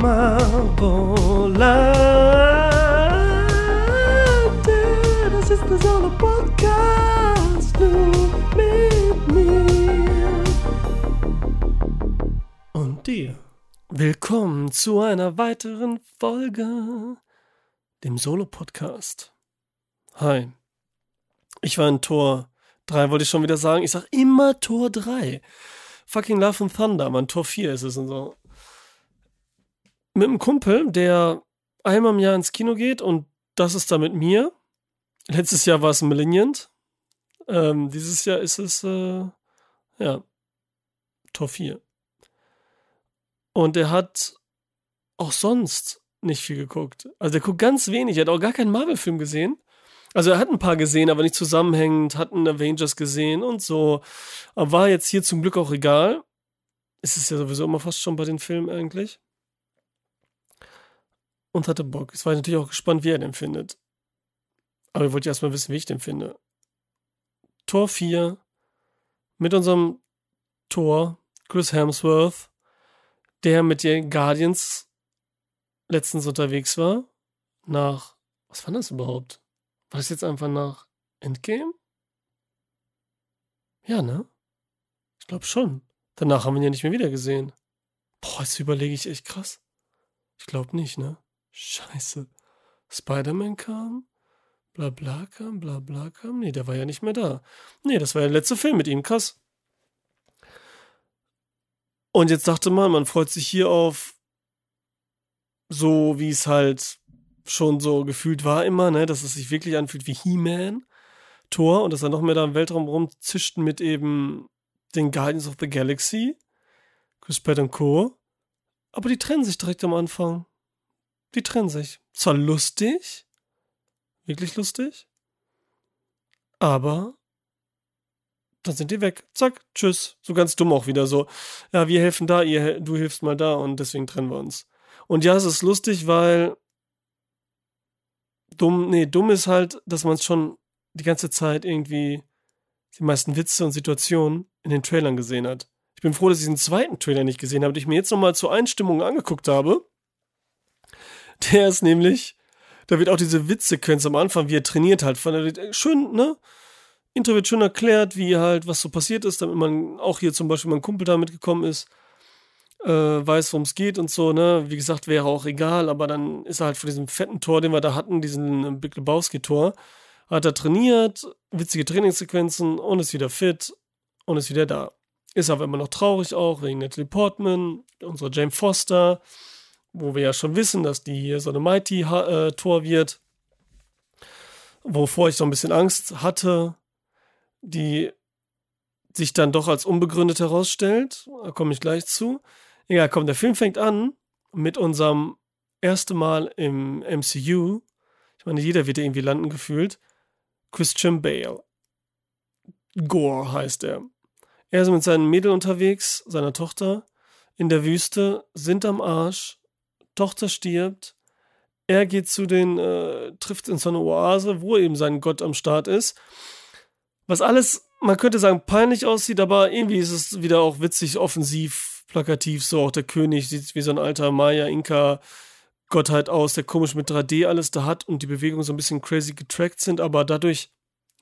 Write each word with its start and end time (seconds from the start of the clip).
Marvelade. 0.00 1.92
Das 5.30 5.50
ist 5.50 5.62
der 5.68 5.78
Solo-Podcast 5.78 7.78
nur 7.78 8.10
mit 8.56 9.32
mir 9.34 10.42
und 12.72 13.06
dir. 13.06 13.38
Willkommen 13.90 14.72
zu 14.72 15.00
einer 15.00 15.36
weiteren 15.36 16.00
Folge, 16.18 17.18
dem 18.02 18.16
Solo-Podcast. 18.16 19.34
Hi. 20.14 20.50
Ich 21.60 21.76
war 21.76 21.90
in 21.90 22.00
Tor 22.00 22.48
3, 22.86 23.10
wollte 23.10 23.24
ich 23.24 23.28
schon 23.28 23.42
wieder 23.42 23.58
sagen. 23.58 23.82
Ich 23.82 23.90
sag 23.90 24.06
immer 24.12 24.58
Tor 24.60 24.88
3. 24.88 25.42
Fucking 26.06 26.40
Love 26.40 26.64
and 26.64 26.74
Thunder, 26.74 27.10
man, 27.10 27.28
Tor 27.28 27.44
4 27.44 27.74
ist 27.74 27.82
es 27.82 27.98
und 27.98 28.08
so 28.08 28.39
mit 30.14 30.28
einem 30.28 30.38
Kumpel, 30.38 30.90
der 30.90 31.42
einmal 31.84 32.12
im 32.12 32.18
Jahr 32.18 32.34
ins 32.34 32.52
Kino 32.52 32.74
geht 32.74 33.02
und 33.02 33.26
das 33.54 33.74
ist 33.74 33.90
da 33.90 33.98
mit 33.98 34.14
mir. 34.14 34.52
Letztes 35.28 35.64
Jahr 35.64 35.82
war 35.82 35.90
es 35.90 36.02
Malignant. 36.02 36.70
Ähm, 37.48 37.90
dieses 37.90 38.24
Jahr 38.24 38.38
ist 38.38 38.58
es, 38.58 38.84
äh, 38.84 39.24
ja, 39.98 40.22
Tor 41.32 41.48
4. 41.48 41.80
Und 43.52 43.76
er 43.76 43.90
hat 43.90 44.34
auch 45.16 45.32
sonst 45.32 46.00
nicht 46.22 46.42
viel 46.42 46.56
geguckt. 46.56 47.08
Also 47.18 47.38
er 47.38 47.40
guckt 47.40 47.58
ganz 47.58 47.88
wenig. 47.88 48.16
Er 48.16 48.22
hat 48.22 48.28
auch 48.28 48.38
gar 48.38 48.52
keinen 48.52 48.70
Marvel-Film 48.70 49.18
gesehen. 49.18 49.58
Also 50.14 50.30
er 50.30 50.38
hat 50.38 50.48
ein 50.48 50.58
paar 50.58 50.76
gesehen, 50.76 51.10
aber 51.10 51.22
nicht 51.22 51.34
zusammenhängend, 51.34 52.16
hat 52.16 52.32
einen 52.32 52.48
Avengers 52.48 52.96
gesehen 52.96 53.42
und 53.42 53.62
so. 53.62 54.02
Aber 54.54 54.72
war 54.72 54.88
jetzt 54.88 55.06
hier 55.06 55.22
zum 55.22 55.42
Glück 55.42 55.56
auch 55.56 55.70
egal. 55.70 56.24
Ist 57.02 57.16
es 57.16 57.30
ja 57.30 57.36
sowieso 57.36 57.64
immer 57.64 57.80
fast 57.80 58.00
schon 58.00 58.16
bei 58.16 58.24
den 58.24 58.38
Filmen 58.38 58.70
eigentlich 58.70 59.20
und 61.52 61.68
hatte 61.68 61.84
Bock. 61.84 62.12
Jetzt 62.12 62.26
war 62.26 62.32
ich 62.32 62.38
natürlich 62.38 62.60
auch 62.60 62.68
gespannt, 62.68 63.04
wie 63.04 63.10
er 63.10 63.18
den 63.18 63.34
findet. 63.34 63.78
Aber 64.92 65.06
ich 65.06 65.12
wollte 65.12 65.28
erstmal 65.28 65.52
wissen, 65.52 65.72
wie 65.72 65.76
ich 65.76 65.84
den 65.84 66.00
finde. 66.00 66.38
Tor 67.66 67.88
4 67.88 68.38
mit 69.38 69.54
unserem 69.54 70.00
Tor, 70.68 71.18
Chris 71.48 71.72
Hemsworth, 71.72 72.50
der 73.42 73.62
mit 73.62 73.82
den 73.82 74.10
Guardians 74.10 74.88
letztens 75.88 76.26
unterwegs 76.26 76.76
war. 76.78 77.04
Nach, 77.66 78.16
was 78.48 78.66
war 78.66 78.74
das 78.74 78.90
überhaupt? 78.90 79.40
War 79.90 79.98
das 79.98 80.08
jetzt 80.08 80.24
einfach 80.24 80.48
nach 80.48 80.86
Endgame? 81.20 81.72
Ja, 83.86 84.02
ne? 84.02 84.28
Ich 85.20 85.26
glaube 85.26 85.44
schon. 85.44 85.82
Danach 86.16 86.44
haben 86.44 86.54
wir 86.54 86.60
ihn 86.60 86.64
ja 86.64 86.70
nicht 86.70 86.82
mehr 86.82 86.92
wieder 86.92 87.10
gesehen. 87.10 87.52
Boah, 88.20 88.40
jetzt 88.40 88.60
überlege 88.60 88.94
ich 88.94 89.06
echt 89.06 89.24
krass. 89.24 89.60
Ich 90.38 90.46
glaube 90.46 90.76
nicht, 90.76 90.98
ne? 90.98 91.16
Scheiße. 91.50 92.28
Spider-Man 92.88 93.56
kam, 93.56 94.08
bla 94.72 94.90
bla 94.90 95.26
kam, 95.26 95.60
bla 95.60 95.80
bla 95.80 96.10
kam. 96.10 96.40
Nee, 96.40 96.52
der 96.52 96.66
war 96.66 96.74
ja 96.74 96.84
nicht 96.84 97.02
mehr 97.02 97.12
da. 97.12 97.42
Nee, 97.82 97.98
das 97.98 98.14
war 98.14 98.22
ja 98.22 98.28
der 98.28 98.38
letzte 98.38 98.56
Film 98.56 98.76
mit 98.76 98.88
ihm, 98.88 99.02
krass. 99.02 99.40
Und 102.12 102.30
jetzt 102.30 102.48
dachte 102.48 102.70
man, 102.70 102.90
man 102.90 103.06
freut 103.06 103.30
sich 103.30 103.46
hier 103.46 103.68
auf 103.68 104.14
so, 105.68 106.18
wie 106.18 106.30
es 106.30 106.46
halt 106.46 106.98
schon 107.46 107.80
so 107.80 108.04
gefühlt 108.04 108.44
war 108.44 108.64
immer, 108.64 108.90
ne, 108.90 109.06
dass 109.06 109.22
es 109.22 109.34
sich 109.34 109.50
wirklich 109.50 109.76
anfühlt 109.76 110.06
wie 110.06 110.14
He-Man, 110.14 110.84
Thor 111.50 111.82
und 111.82 111.92
dass 111.92 112.02
er 112.02 112.08
noch 112.08 112.22
mehr 112.22 112.34
da 112.34 112.44
im 112.44 112.54
Weltraum 112.54 112.88
rumzischten 112.88 113.62
mit 113.62 113.80
eben 113.80 114.48
den 114.94 115.10
Guardians 115.10 115.46
of 115.46 115.56
the 115.60 115.68
Galaxy, 115.68 116.36
Chris 117.20 117.40
Pratt 117.40 117.58
und 117.58 117.70
Co. 117.70 118.18
Aber 118.92 119.08
die 119.08 119.18
trennen 119.18 119.44
sich 119.44 119.58
direkt 119.58 119.84
am 119.84 119.94
Anfang. 119.94 120.46
Die 121.34 121.42
trennen 121.42 121.68
sich. 121.68 122.00
Zwar 122.12 122.34
lustig, 122.34 123.26
wirklich 124.24 124.56
lustig, 124.56 125.06
aber 126.58 127.14
dann 128.62 128.76
sind 128.76 128.90
die 128.90 129.00
weg. 129.00 129.26
Zack, 129.32 129.64
tschüss. 129.74 130.16
So 130.20 130.34
ganz 130.34 130.54
dumm 130.56 130.72
auch 130.72 130.86
wieder 130.86 131.06
so. 131.06 131.26
Ja, 131.72 131.88
wir 131.88 132.00
helfen 132.00 132.26
da, 132.26 132.42
ihr, 132.42 132.80
du 132.80 132.96
hilfst 132.96 133.22
mal 133.22 133.36
da 133.36 133.54
und 133.54 133.80
deswegen 133.80 134.06
trennen 134.06 134.30
wir 134.30 134.38
uns. 134.38 134.66
Und 135.06 135.24
ja, 135.24 135.34
es 135.34 135.44
ist 135.44 135.62
lustig, 135.62 136.06
weil 136.06 136.56
dumm, 138.56 138.90
nee, 138.90 139.06
dumm 139.06 139.30
ist 139.30 139.46
halt, 139.46 139.80
dass 139.86 140.04
man 140.04 140.14
es 140.14 140.24
schon 140.24 140.58
die 140.92 141.04
ganze 141.04 141.30
Zeit 141.30 141.64
irgendwie 141.64 142.22
die 142.98 143.04
meisten 143.04 143.36
Witze 143.36 143.64
und 143.64 143.72
Situationen 143.72 144.50
in 144.62 144.70
den 144.70 144.82
Trailern 144.82 145.16
gesehen 145.16 145.46
hat. 145.46 145.68
Ich 145.96 146.02
bin 146.02 146.12
froh, 146.12 146.28
dass 146.28 146.40
ich 146.40 146.46
den 146.46 146.56
zweiten 146.56 146.98
Trailer 146.98 147.24
nicht 147.24 147.38
gesehen 147.38 147.62
habe, 147.62 147.72
den 147.72 147.80
ich 147.80 147.86
mir 147.86 147.94
jetzt 147.94 148.10
nochmal 148.10 148.34
zur 148.34 148.52
Einstimmung 148.52 149.02
angeguckt 149.02 149.48
habe. 149.48 149.86
Der 151.40 151.68
ist 151.68 151.82
nämlich, 151.82 152.36
da 152.86 152.98
wird 152.98 153.08
auch 153.08 153.16
diese 153.16 153.48
Witzsequenz 153.48 154.04
am 154.06 154.16
Anfang, 154.16 154.48
wie 154.48 154.56
er 154.56 154.62
trainiert 154.62 155.02
halt, 155.02 155.18
von 155.18 155.52
schön, 155.72 156.12
ne? 156.12 156.36
Intro 157.12 157.34
wird 157.34 157.48
schön 157.48 157.60
erklärt, 157.60 158.16
wie 158.16 158.36
halt, 158.36 158.66
was 158.66 158.80
so 158.80 158.88
passiert 158.88 159.24
ist, 159.24 159.42
damit 159.42 159.56
man 159.56 159.98
auch 159.98 160.20
hier 160.20 160.32
zum 160.32 160.48
Beispiel 160.48 160.70
mein 160.70 160.82
Kumpel 160.82 161.04
da 161.04 161.16
mitgekommen 161.16 161.64
ist, 161.64 161.88
äh, 162.84 162.88
weiß, 162.88 163.52
worum 163.52 163.62
es 163.62 163.74
geht 163.74 163.98
und 163.98 164.10
so, 164.10 164.32
ne? 164.32 164.64
Wie 164.68 164.76
gesagt, 164.76 165.08
wäre 165.08 165.24
auch 165.24 165.44
egal, 165.44 165.88
aber 165.88 166.06
dann 166.06 166.44
ist 166.46 166.60
er 166.60 166.66
halt 166.66 166.76
von 166.76 166.88
diesem 166.88 167.08
fetten 167.08 167.40
Tor, 167.40 167.60
den 167.60 167.72
wir 167.72 167.80
da 167.80 167.94
hatten, 167.94 168.20
diesen 168.20 168.80
Big 168.80 168.96
Lebowski-Tor, 168.96 169.74
hat 170.28 170.44
er 170.44 170.54
trainiert, 170.54 171.26
witzige 171.50 171.84
Trainingssequenzen 171.84 172.78
und 172.78 173.00
ist 173.00 173.12
wieder 173.12 173.28
fit 173.28 173.72
und 174.24 174.36
ist 174.36 174.50
wieder 174.50 174.66
da. 174.66 174.92
Ist 175.34 175.50
aber 175.50 175.64
immer 175.64 175.78
noch 175.78 175.88
traurig 175.88 176.34
auch, 176.34 176.62
wegen 176.62 176.78
Natalie 176.78 177.06
Portman, 177.06 177.84
unserer 178.02 178.30
Jane 178.32 178.50
Foster, 178.50 179.20
wo 179.92 180.14
wir 180.14 180.22
ja 180.22 180.32
schon 180.32 180.56
wissen, 180.56 180.82
dass 180.82 181.02
die 181.02 181.18
hier 181.18 181.40
so 181.40 181.50
eine 181.50 181.60
Mighty-Tor 181.60 182.84
wird, 182.84 183.20
wovor 184.82 185.28
ich 185.28 185.36
so 185.36 185.44
ein 185.44 185.50
bisschen 185.50 185.72
Angst 185.72 186.22
hatte, 186.22 186.76
die 187.60 188.12
sich 189.12 189.32
dann 189.32 189.52
doch 189.52 189.68
als 189.68 189.84
unbegründet 189.84 190.40
herausstellt. 190.40 191.28
Da 191.44 191.50
komme 191.50 191.72
ich 191.72 191.80
gleich 191.80 192.06
zu. 192.06 192.40
Egal, 192.88 193.08
komm, 193.08 193.26
der 193.26 193.34
Film 193.34 193.54
fängt 193.54 193.78
an 193.78 194.14
mit 194.52 194.78
unserem 194.78 195.36
ersten 195.80 196.16
Mal 196.16 196.52
im 196.56 197.00
MCU. 197.00 197.82
Ich 198.38 198.46
meine, 198.46 198.60
jeder 198.60 198.86
wird 198.86 198.98
irgendwie 198.98 199.20
landen 199.20 199.50
gefühlt. 199.50 199.98
Christian 200.70 201.20
Bale. 201.20 201.62
Gore 203.08 203.52
heißt 203.52 203.84
er. 203.84 204.02
Er 204.70 204.82
ist 204.82 204.90
mit 204.90 205.02
seinen 205.02 205.26
Mädel 205.26 205.50
unterwegs, 205.50 206.22
seiner 206.26 206.52
Tochter, 206.52 207.04
in 207.56 207.68
der 207.68 207.84
Wüste, 207.84 208.46
sind 208.54 208.84
am 208.84 209.00
Arsch, 209.00 209.59
Tochter 210.20 210.50
stirbt, 210.50 211.14
er 211.86 212.04
geht 212.04 212.28
zu 212.28 212.44
den, 212.44 212.76
äh, 212.76 213.32
trifft 213.40 213.70
in 213.70 213.78
so 213.78 213.88
eine 213.88 214.00
Oase, 214.00 214.60
wo 214.60 214.76
eben 214.76 214.94
sein 214.94 215.22
Gott 215.22 215.40
am 215.40 215.54
Start 215.54 215.88
ist. 215.88 216.14
Was 217.26 217.40
alles, 217.40 217.88
man 218.02 218.18
könnte 218.18 218.38
sagen, 218.38 218.60
peinlich 218.66 219.06
aussieht, 219.06 219.40
aber 219.40 219.72
irgendwie 219.72 219.96
ist 219.96 220.10
es 220.10 220.42
wieder 220.42 220.60
auch 220.60 220.80
witzig, 220.80 221.16
offensiv, 221.16 222.04
plakativ, 222.06 222.62
so 222.62 222.82
auch 222.82 222.90
der 222.90 223.04
König 223.04 223.48
sieht 223.48 223.74
wie 223.74 223.80
so 223.80 223.92
ein 223.92 223.98
alter 223.98 224.30
Maya, 224.30 224.66
Inka, 224.66 225.20
Gottheit 225.88 226.28
aus, 226.28 226.52
der 226.52 226.64
komisch 226.64 226.94
mit 226.94 227.10
3D 227.10 227.46
alles 227.46 227.70
da 227.70 227.86
hat 227.86 228.06
und 228.06 228.20
die 228.20 228.26
Bewegungen 228.26 228.62
so 228.62 228.74
ein 228.74 228.76
bisschen 228.76 229.00
crazy 229.00 229.32
getrackt 229.32 229.80
sind, 229.80 230.02
aber 230.02 230.26
dadurch 230.26 230.70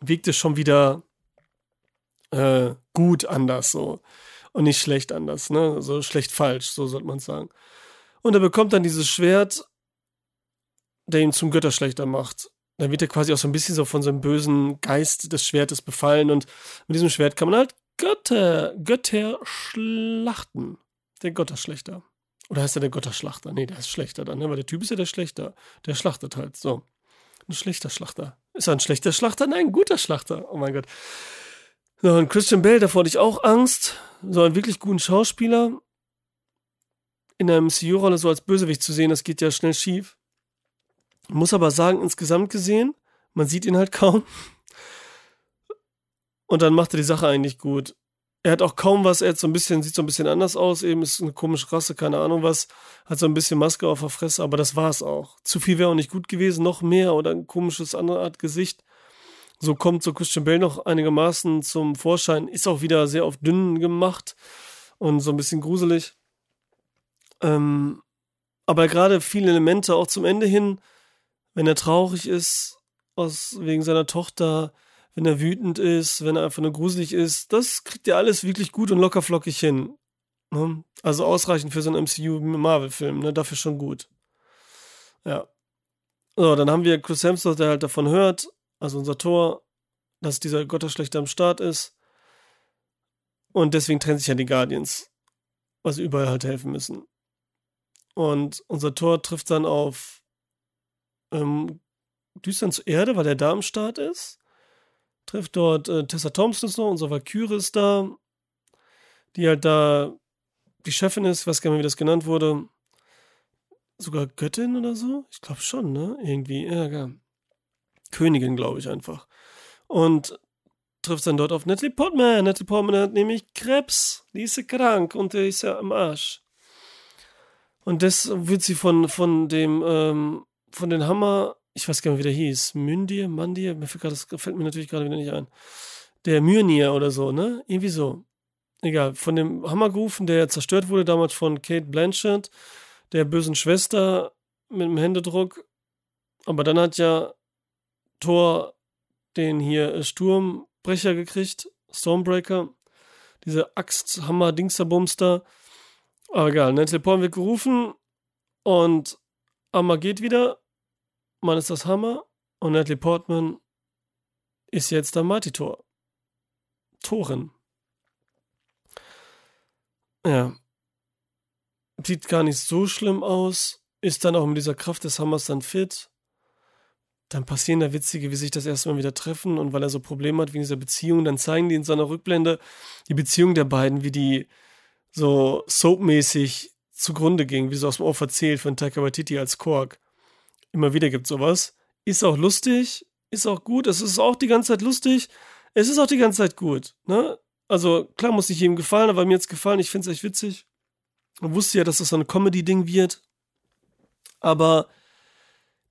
wirkt 0.00 0.26
es 0.26 0.36
schon 0.36 0.56
wieder 0.56 1.04
äh, 2.32 2.74
gut 2.94 3.26
anders 3.26 3.70
so 3.70 4.00
und 4.50 4.64
nicht 4.64 4.80
schlecht 4.80 5.12
anders, 5.12 5.50
ne? 5.50 5.80
So 5.82 6.02
schlecht 6.02 6.32
falsch, 6.32 6.66
so 6.70 6.88
sollte 6.88 7.06
man 7.06 7.20
sagen. 7.20 7.48
Und 8.22 8.34
er 8.34 8.40
bekommt 8.40 8.72
dann 8.72 8.82
dieses 8.82 9.08
Schwert, 9.08 9.64
der 11.06 11.20
ihn 11.20 11.32
zum 11.32 11.50
Götterschlechter 11.50 12.06
macht. 12.06 12.50
Dann 12.78 12.90
wird 12.90 13.02
er 13.02 13.08
quasi 13.08 13.32
auch 13.32 13.38
so 13.38 13.48
ein 13.48 13.52
bisschen 13.52 13.74
so 13.74 13.84
von 13.84 14.02
so 14.02 14.10
einem 14.10 14.20
bösen 14.20 14.80
Geist 14.80 15.32
des 15.32 15.44
Schwertes 15.44 15.82
befallen 15.82 16.30
und 16.30 16.46
mit 16.86 16.94
diesem 16.94 17.10
Schwert 17.10 17.36
kann 17.36 17.50
man 17.50 17.58
halt 17.58 17.74
Götter, 17.96 18.74
Götter 18.76 19.40
schlachten. 19.42 20.78
Der 21.22 21.32
Götterschlechter. 21.32 22.04
Oder 22.48 22.62
heißt 22.62 22.76
er 22.76 22.80
der 22.80 22.90
Götterschlachter? 22.90 23.52
Nee, 23.52 23.66
der 23.66 23.78
ist 23.78 23.88
schlechter 23.88 24.24
dann, 24.24 24.38
ne? 24.38 24.48
Weil 24.48 24.56
der 24.56 24.66
Typ 24.66 24.82
ist 24.82 24.90
ja 24.90 24.96
der 24.96 25.06
Schlechter. 25.06 25.54
Der 25.84 25.94
schlachtet 25.94 26.36
halt, 26.36 26.56
so. 26.56 26.82
Ein 27.48 27.54
schlechter 27.54 27.90
Schlachter. 27.90 28.38
Ist 28.54 28.68
er 28.68 28.74
ein 28.74 28.80
schlechter 28.80 29.12
Schlachter? 29.12 29.46
Nein, 29.46 29.66
ein 29.66 29.72
guter 29.72 29.98
Schlachter. 29.98 30.52
Oh 30.52 30.56
mein 30.56 30.72
Gott. 30.72 30.86
So, 32.00 32.14
und 32.14 32.28
Christian 32.28 32.62
Bale, 32.62 32.78
davor 32.78 33.00
hatte 33.00 33.08
ich 33.08 33.18
auch 33.18 33.42
Angst. 33.42 33.96
So 34.22 34.44
einen 34.44 34.54
wirklich 34.54 34.78
guten 34.78 35.00
Schauspieler 35.00 35.80
in 37.38 37.46
der 37.46 37.60
MCU-Rolle 37.60 38.18
so 38.18 38.28
als 38.28 38.40
Bösewicht 38.40 38.82
zu 38.82 38.92
sehen, 38.92 39.10
das 39.10 39.24
geht 39.24 39.40
ja 39.40 39.50
schnell 39.50 39.74
schief. 39.74 40.16
Muss 41.28 41.54
aber 41.54 41.70
sagen, 41.70 42.02
insgesamt 42.02 42.50
gesehen, 42.50 42.94
man 43.34 43.46
sieht 43.46 43.64
ihn 43.64 43.76
halt 43.76 43.92
kaum. 43.92 44.24
Und 46.46 46.62
dann 46.62 46.74
macht 46.74 46.94
er 46.94 46.98
die 46.98 47.04
Sache 47.04 47.28
eigentlich 47.28 47.58
gut. 47.58 47.94
Er 48.42 48.52
hat 48.52 48.62
auch 48.62 48.76
kaum 48.76 49.04
was, 49.04 49.20
er 49.20 49.30
hat 49.30 49.38
so 49.38 49.46
ein 49.46 49.52
bisschen, 49.52 49.82
sieht 49.82 49.94
so 49.94 50.02
ein 50.02 50.06
bisschen 50.06 50.26
anders 50.26 50.56
aus, 50.56 50.82
eben 50.82 51.02
ist 51.02 51.20
eine 51.20 51.32
komische 51.32 51.70
Rasse, 51.72 51.94
keine 51.94 52.18
Ahnung 52.20 52.42
was, 52.42 52.68
hat 53.04 53.18
so 53.18 53.26
ein 53.26 53.34
bisschen 53.34 53.58
Maske 53.58 53.86
auf 53.86 54.00
der 54.00 54.08
Fresse, 54.08 54.42
aber 54.42 54.56
das 54.56 54.76
war's 54.76 55.02
auch. 55.02 55.36
Zu 55.42 55.60
viel 55.60 55.78
wäre 55.78 55.90
auch 55.90 55.94
nicht 55.94 56.10
gut 56.10 56.28
gewesen, 56.28 56.62
noch 56.62 56.80
mehr 56.80 57.14
oder 57.14 57.32
ein 57.32 57.46
komisches 57.46 57.94
andere 57.94 58.20
Art 58.20 58.38
Gesicht. 58.38 58.84
So 59.58 59.74
kommt 59.74 60.04
so 60.04 60.12
Christian 60.12 60.44
Bale 60.44 60.60
noch 60.60 60.86
einigermaßen 60.86 61.62
zum 61.62 61.96
Vorschein, 61.96 62.46
ist 62.46 62.68
auch 62.68 62.80
wieder 62.80 63.08
sehr 63.08 63.24
auf 63.24 63.36
dünn 63.38 63.80
gemacht 63.80 64.36
und 64.98 65.20
so 65.20 65.30
ein 65.30 65.36
bisschen 65.36 65.60
gruselig. 65.60 66.14
Ähm, 67.42 68.02
aber 68.66 68.88
gerade 68.88 69.20
viele 69.20 69.50
Elemente 69.50 69.94
auch 69.94 70.06
zum 70.06 70.24
Ende 70.24 70.46
hin, 70.46 70.80
wenn 71.54 71.66
er 71.66 71.74
traurig 71.74 72.28
ist, 72.28 72.78
aus, 73.16 73.56
wegen 73.60 73.82
seiner 73.82 74.06
Tochter, 74.06 74.72
wenn 75.14 75.26
er 75.26 75.40
wütend 75.40 75.78
ist, 75.78 76.24
wenn 76.24 76.36
er 76.36 76.44
einfach 76.44 76.62
nur 76.62 76.72
gruselig 76.72 77.12
ist, 77.12 77.52
das 77.52 77.82
kriegt 77.84 78.06
er 78.06 78.16
alles 78.16 78.44
wirklich 78.44 78.70
gut 78.70 78.90
und 78.90 78.98
lockerflockig 78.98 79.58
hin. 79.58 79.96
Ne? 80.50 80.84
Also 81.02 81.24
ausreichend 81.24 81.72
für 81.72 81.82
so 81.82 81.90
einen 81.90 82.04
MCU-Marvel-Film, 82.04 83.20
ne? 83.20 83.32
dafür 83.32 83.56
schon 83.56 83.78
gut. 83.78 84.08
Ja. 85.24 85.48
So, 86.36 86.54
dann 86.54 86.70
haben 86.70 86.84
wir 86.84 87.02
Chris 87.02 87.24
Hemsworth, 87.24 87.58
der 87.58 87.70
halt 87.70 87.82
davon 87.82 88.08
hört, 88.08 88.48
also 88.78 88.98
unser 88.98 89.18
Tor, 89.18 89.62
dass 90.20 90.38
dieser 90.38 90.64
Gotterschlechter 90.64 91.18
am 91.18 91.26
Start 91.26 91.60
ist. 91.60 91.96
Und 93.52 93.74
deswegen 93.74 93.98
trennen 93.98 94.18
sich 94.18 94.28
ja 94.28 94.34
die 94.34 94.46
Guardians, 94.46 95.10
was 95.82 95.98
überall 95.98 96.28
halt 96.28 96.44
helfen 96.44 96.70
müssen. 96.70 97.04
Und 98.18 98.64
unser 98.66 98.96
Tor 98.96 99.22
trifft 99.22 99.48
dann 99.48 99.64
auf 99.64 100.24
ähm, 101.30 101.78
düstern 102.34 102.72
zur 102.72 102.84
Erde, 102.88 103.14
weil 103.14 103.28
er 103.28 103.36
da 103.36 103.52
am 103.52 103.62
Start 103.62 103.98
ist. 103.98 104.40
Trifft 105.24 105.54
dort 105.54 105.88
äh, 105.88 106.04
Tessa 106.04 106.30
Thompson 106.30 106.68
noch, 106.78 106.90
unser 106.90 107.10
Valkyrie 107.10 107.54
ist 107.54 107.76
da, 107.76 108.10
die 109.36 109.46
halt 109.46 109.64
da 109.64 110.16
die 110.84 110.90
Chefin 110.90 111.26
ist, 111.26 111.42
ich 111.42 111.46
weiß 111.46 111.62
gar 111.62 111.70
nicht, 111.70 111.78
wie 111.78 111.84
das 111.84 111.96
genannt 111.96 112.26
wurde. 112.26 112.68
Sogar 113.98 114.26
Göttin 114.26 114.74
oder 114.74 114.96
so? 114.96 115.24
Ich 115.30 115.40
glaube 115.40 115.60
schon, 115.60 115.92
ne? 115.92 116.18
Irgendwie, 116.20 116.66
ja, 116.66 116.88
ja. 116.88 117.10
Königin, 118.10 118.56
glaube 118.56 118.80
ich 118.80 118.88
einfach. 118.88 119.28
Und 119.86 120.36
trifft 121.02 121.24
dann 121.24 121.36
dort 121.36 121.52
auf 121.52 121.66
Natalie 121.66 121.94
Portman. 121.94 122.46
Natalie 122.46 122.66
Portman 122.66 122.96
hat 122.96 123.12
nämlich 123.12 123.54
Krebs. 123.54 124.26
Die 124.32 124.42
ist 124.42 124.66
krank 124.66 125.14
und 125.14 125.34
die 125.34 125.46
ist 125.46 125.62
ja 125.62 125.78
am 125.78 125.92
Arsch. 125.92 126.42
Und 127.88 128.02
das 128.02 128.30
wird 128.30 128.60
sie 128.60 128.74
von, 128.74 129.08
von 129.08 129.48
dem, 129.48 129.82
ähm, 129.82 130.44
von 130.70 130.90
den 130.90 131.06
Hammer, 131.06 131.56
ich 131.72 131.88
weiß 131.88 132.02
gar 132.02 132.10
nicht, 132.10 132.18
wie 132.18 132.24
der 132.24 132.32
hieß, 132.32 132.74
Myndir, 132.74 133.28
Mandir, 133.28 133.74
mir 133.74 133.86
fällt, 133.86 134.02
grad, 134.02 134.12
das 134.12 134.26
fällt 134.36 134.58
mir 134.58 134.64
natürlich 134.64 134.88
gerade 134.88 135.06
wieder 135.06 135.16
nicht 135.16 135.32
ein. 135.32 135.46
Der 136.26 136.42
Myrnir 136.42 136.92
oder 136.92 137.10
so, 137.10 137.32
ne? 137.32 137.64
Irgendwie 137.66 137.88
so. 137.88 138.26
Egal, 138.82 139.14
von 139.14 139.36
dem 139.36 139.66
Hammer 139.70 139.88
gerufen, 139.88 140.26
der 140.26 140.50
zerstört 140.50 140.90
wurde 140.90 141.06
damals 141.06 141.32
von 141.32 141.62
Kate 141.62 141.86
Blanchett, 141.86 142.50
der 143.12 143.24
bösen 143.24 143.54
Schwester 143.54 144.32
mit 144.68 144.82
dem 144.82 144.98
Händedruck. 144.98 145.64
Aber 146.44 146.64
dann 146.64 146.78
hat 146.78 146.98
ja 146.98 147.32
Thor 148.20 148.74
den 149.38 149.60
hier 149.60 150.02
Sturmbrecher 150.02 151.14
gekriegt, 151.14 151.70
Stormbreaker. 151.90 152.68
Diese 153.46 153.74
Axt, 153.78 154.20
Hammer, 154.28 154.52
Dingsterbumster. 154.52 155.42
Aber 156.28 156.48
egal, 156.48 156.72
Natalie 156.72 157.00
Portman 157.00 157.22
wird 157.22 157.34
gerufen 157.34 157.94
und 158.62 159.18
Hammer 159.72 159.98
geht 159.98 160.20
wieder. 160.20 160.60
Man 161.40 161.58
ist 161.58 161.70
das 161.70 161.86
Hammer 161.86 162.24
und 162.60 162.72
Natalie 162.72 162.96
Portman 162.96 163.58
ist 164.70 164.90
jetzt 164.90 165.16
der 165.16 165.24
Mighty 165.24 165.52
Thor. 165.52 165.84
Torin. 167.02 167.50
Ja. 170.26 170.54
Sieht 172.04 172.28
gar 172.28 172.42
nicht 172.42 172.58
so 172.58 172.86
schlimm 172.86 173.22
aus. 173.22 173.82
Ist 174.00 174.24
dann 174.24 174.36
auch 174.36 174.46
mit 174.46 174.56
dieser 174.56 174.74
Kraft 174.74 175.04
des 175.04 175.18
Hammers 175.18 175.46
dann 175.46 175.62
fit 175.62 176.10
dann 177.28 177.44
passieren 177.44 177.80
da 177.80 177.92
witzige, 177.92 178.30
wie 178.30 178.36
sich 178.36 178.50
das 178.50 178.66
erstmal 178.66 178.96
wieder 178.96 179.12
treffen 179.12 179.58
und 179.58 179.72
weil 179.72 179.82
er 179.82 179.90
so 179.90 180.00
Probleme 180.00 180.42
hat 180.42 180.52
wegen 180.54 180.62
dieser 180.62 180.76
Beziehung, 180.76 181.24
dann 181.24 181.38
zeigen 181.38 181.68
die 181.68 181.74
in 181.74 181.84
seiner 181.84 182.08
Rückblende 182.08 182.58
die 183.08 183.14
Beziehung 183.14 183.54
der 183.54 183.64
beiden, 183.64 184.02
wie 184.02 184.10
die 184.10 184.48
so 185.10 185.64
soapmäßig 185.66 186.72
zugrunde 186.92 187.46
ging, 187.46 187.70
wie 187.70 187.76
so 187.76 187.88
aus 187.88 187.96
dem 187.96 188.06
Off 188.06 188.20
erzählt 188.20 188.60
von 188.60 188.76
Taika 188.76 189.02
Waititi 189.02 189.38
als 189.38 189.58
Kork. 189.58 189.98
Immer 190.72 190.92
wieder 190.92 191.10
gibt 191.10 191.26
sowas. 191.26 191.74
Ist 192.04 192.24
auch 192.24 192.36
lustig, 192.36 193.06
ist 193.30 193.46
auch 193.46 193.64
gut, 193.64 193.86
es 193.86 194.00
ist 194.00 194.18
auch 194.18 194.36
die 194.36 194.46
ganze 194.46 194.72
Zeit 194.72 194.82
lustig, 194.82 195.28
es 195.74 195.88
ist 195.88 195.98
auch 195.98 196.06
die 196.06 196.16
ganze 196.16 196.38
Zeit 196.38 196.56
gut, 196.56 196.94
ne? 197.06 197.38
Also, 197.68 198.06
klar 198.16 198.32
muss 198.32 198.48
nicht 198.48 198.60
jedem 198.60 198.76
gefallen, 198.76 199.10
aber 199.10 199.26
mir 199.26 199.34
jetzt 199.34 199.50
gefallen, 199.50 199.78
ich 199.78 199.90
finde 199.90 200.08
es 200.08 200.14
echt 200.16 200.24
witzig. 200.24 200.66
Man 201.40 201.54
wusste 201.54 201.78
ja, 201.78 201.84
dass 201.84 201.98
das 201.98 202.08
so 202.08 202.16
ein 202.16 202.26
Comedy-Ding 202.26 202.86
wird. 202.86 203.22
Aber 204.40 204.88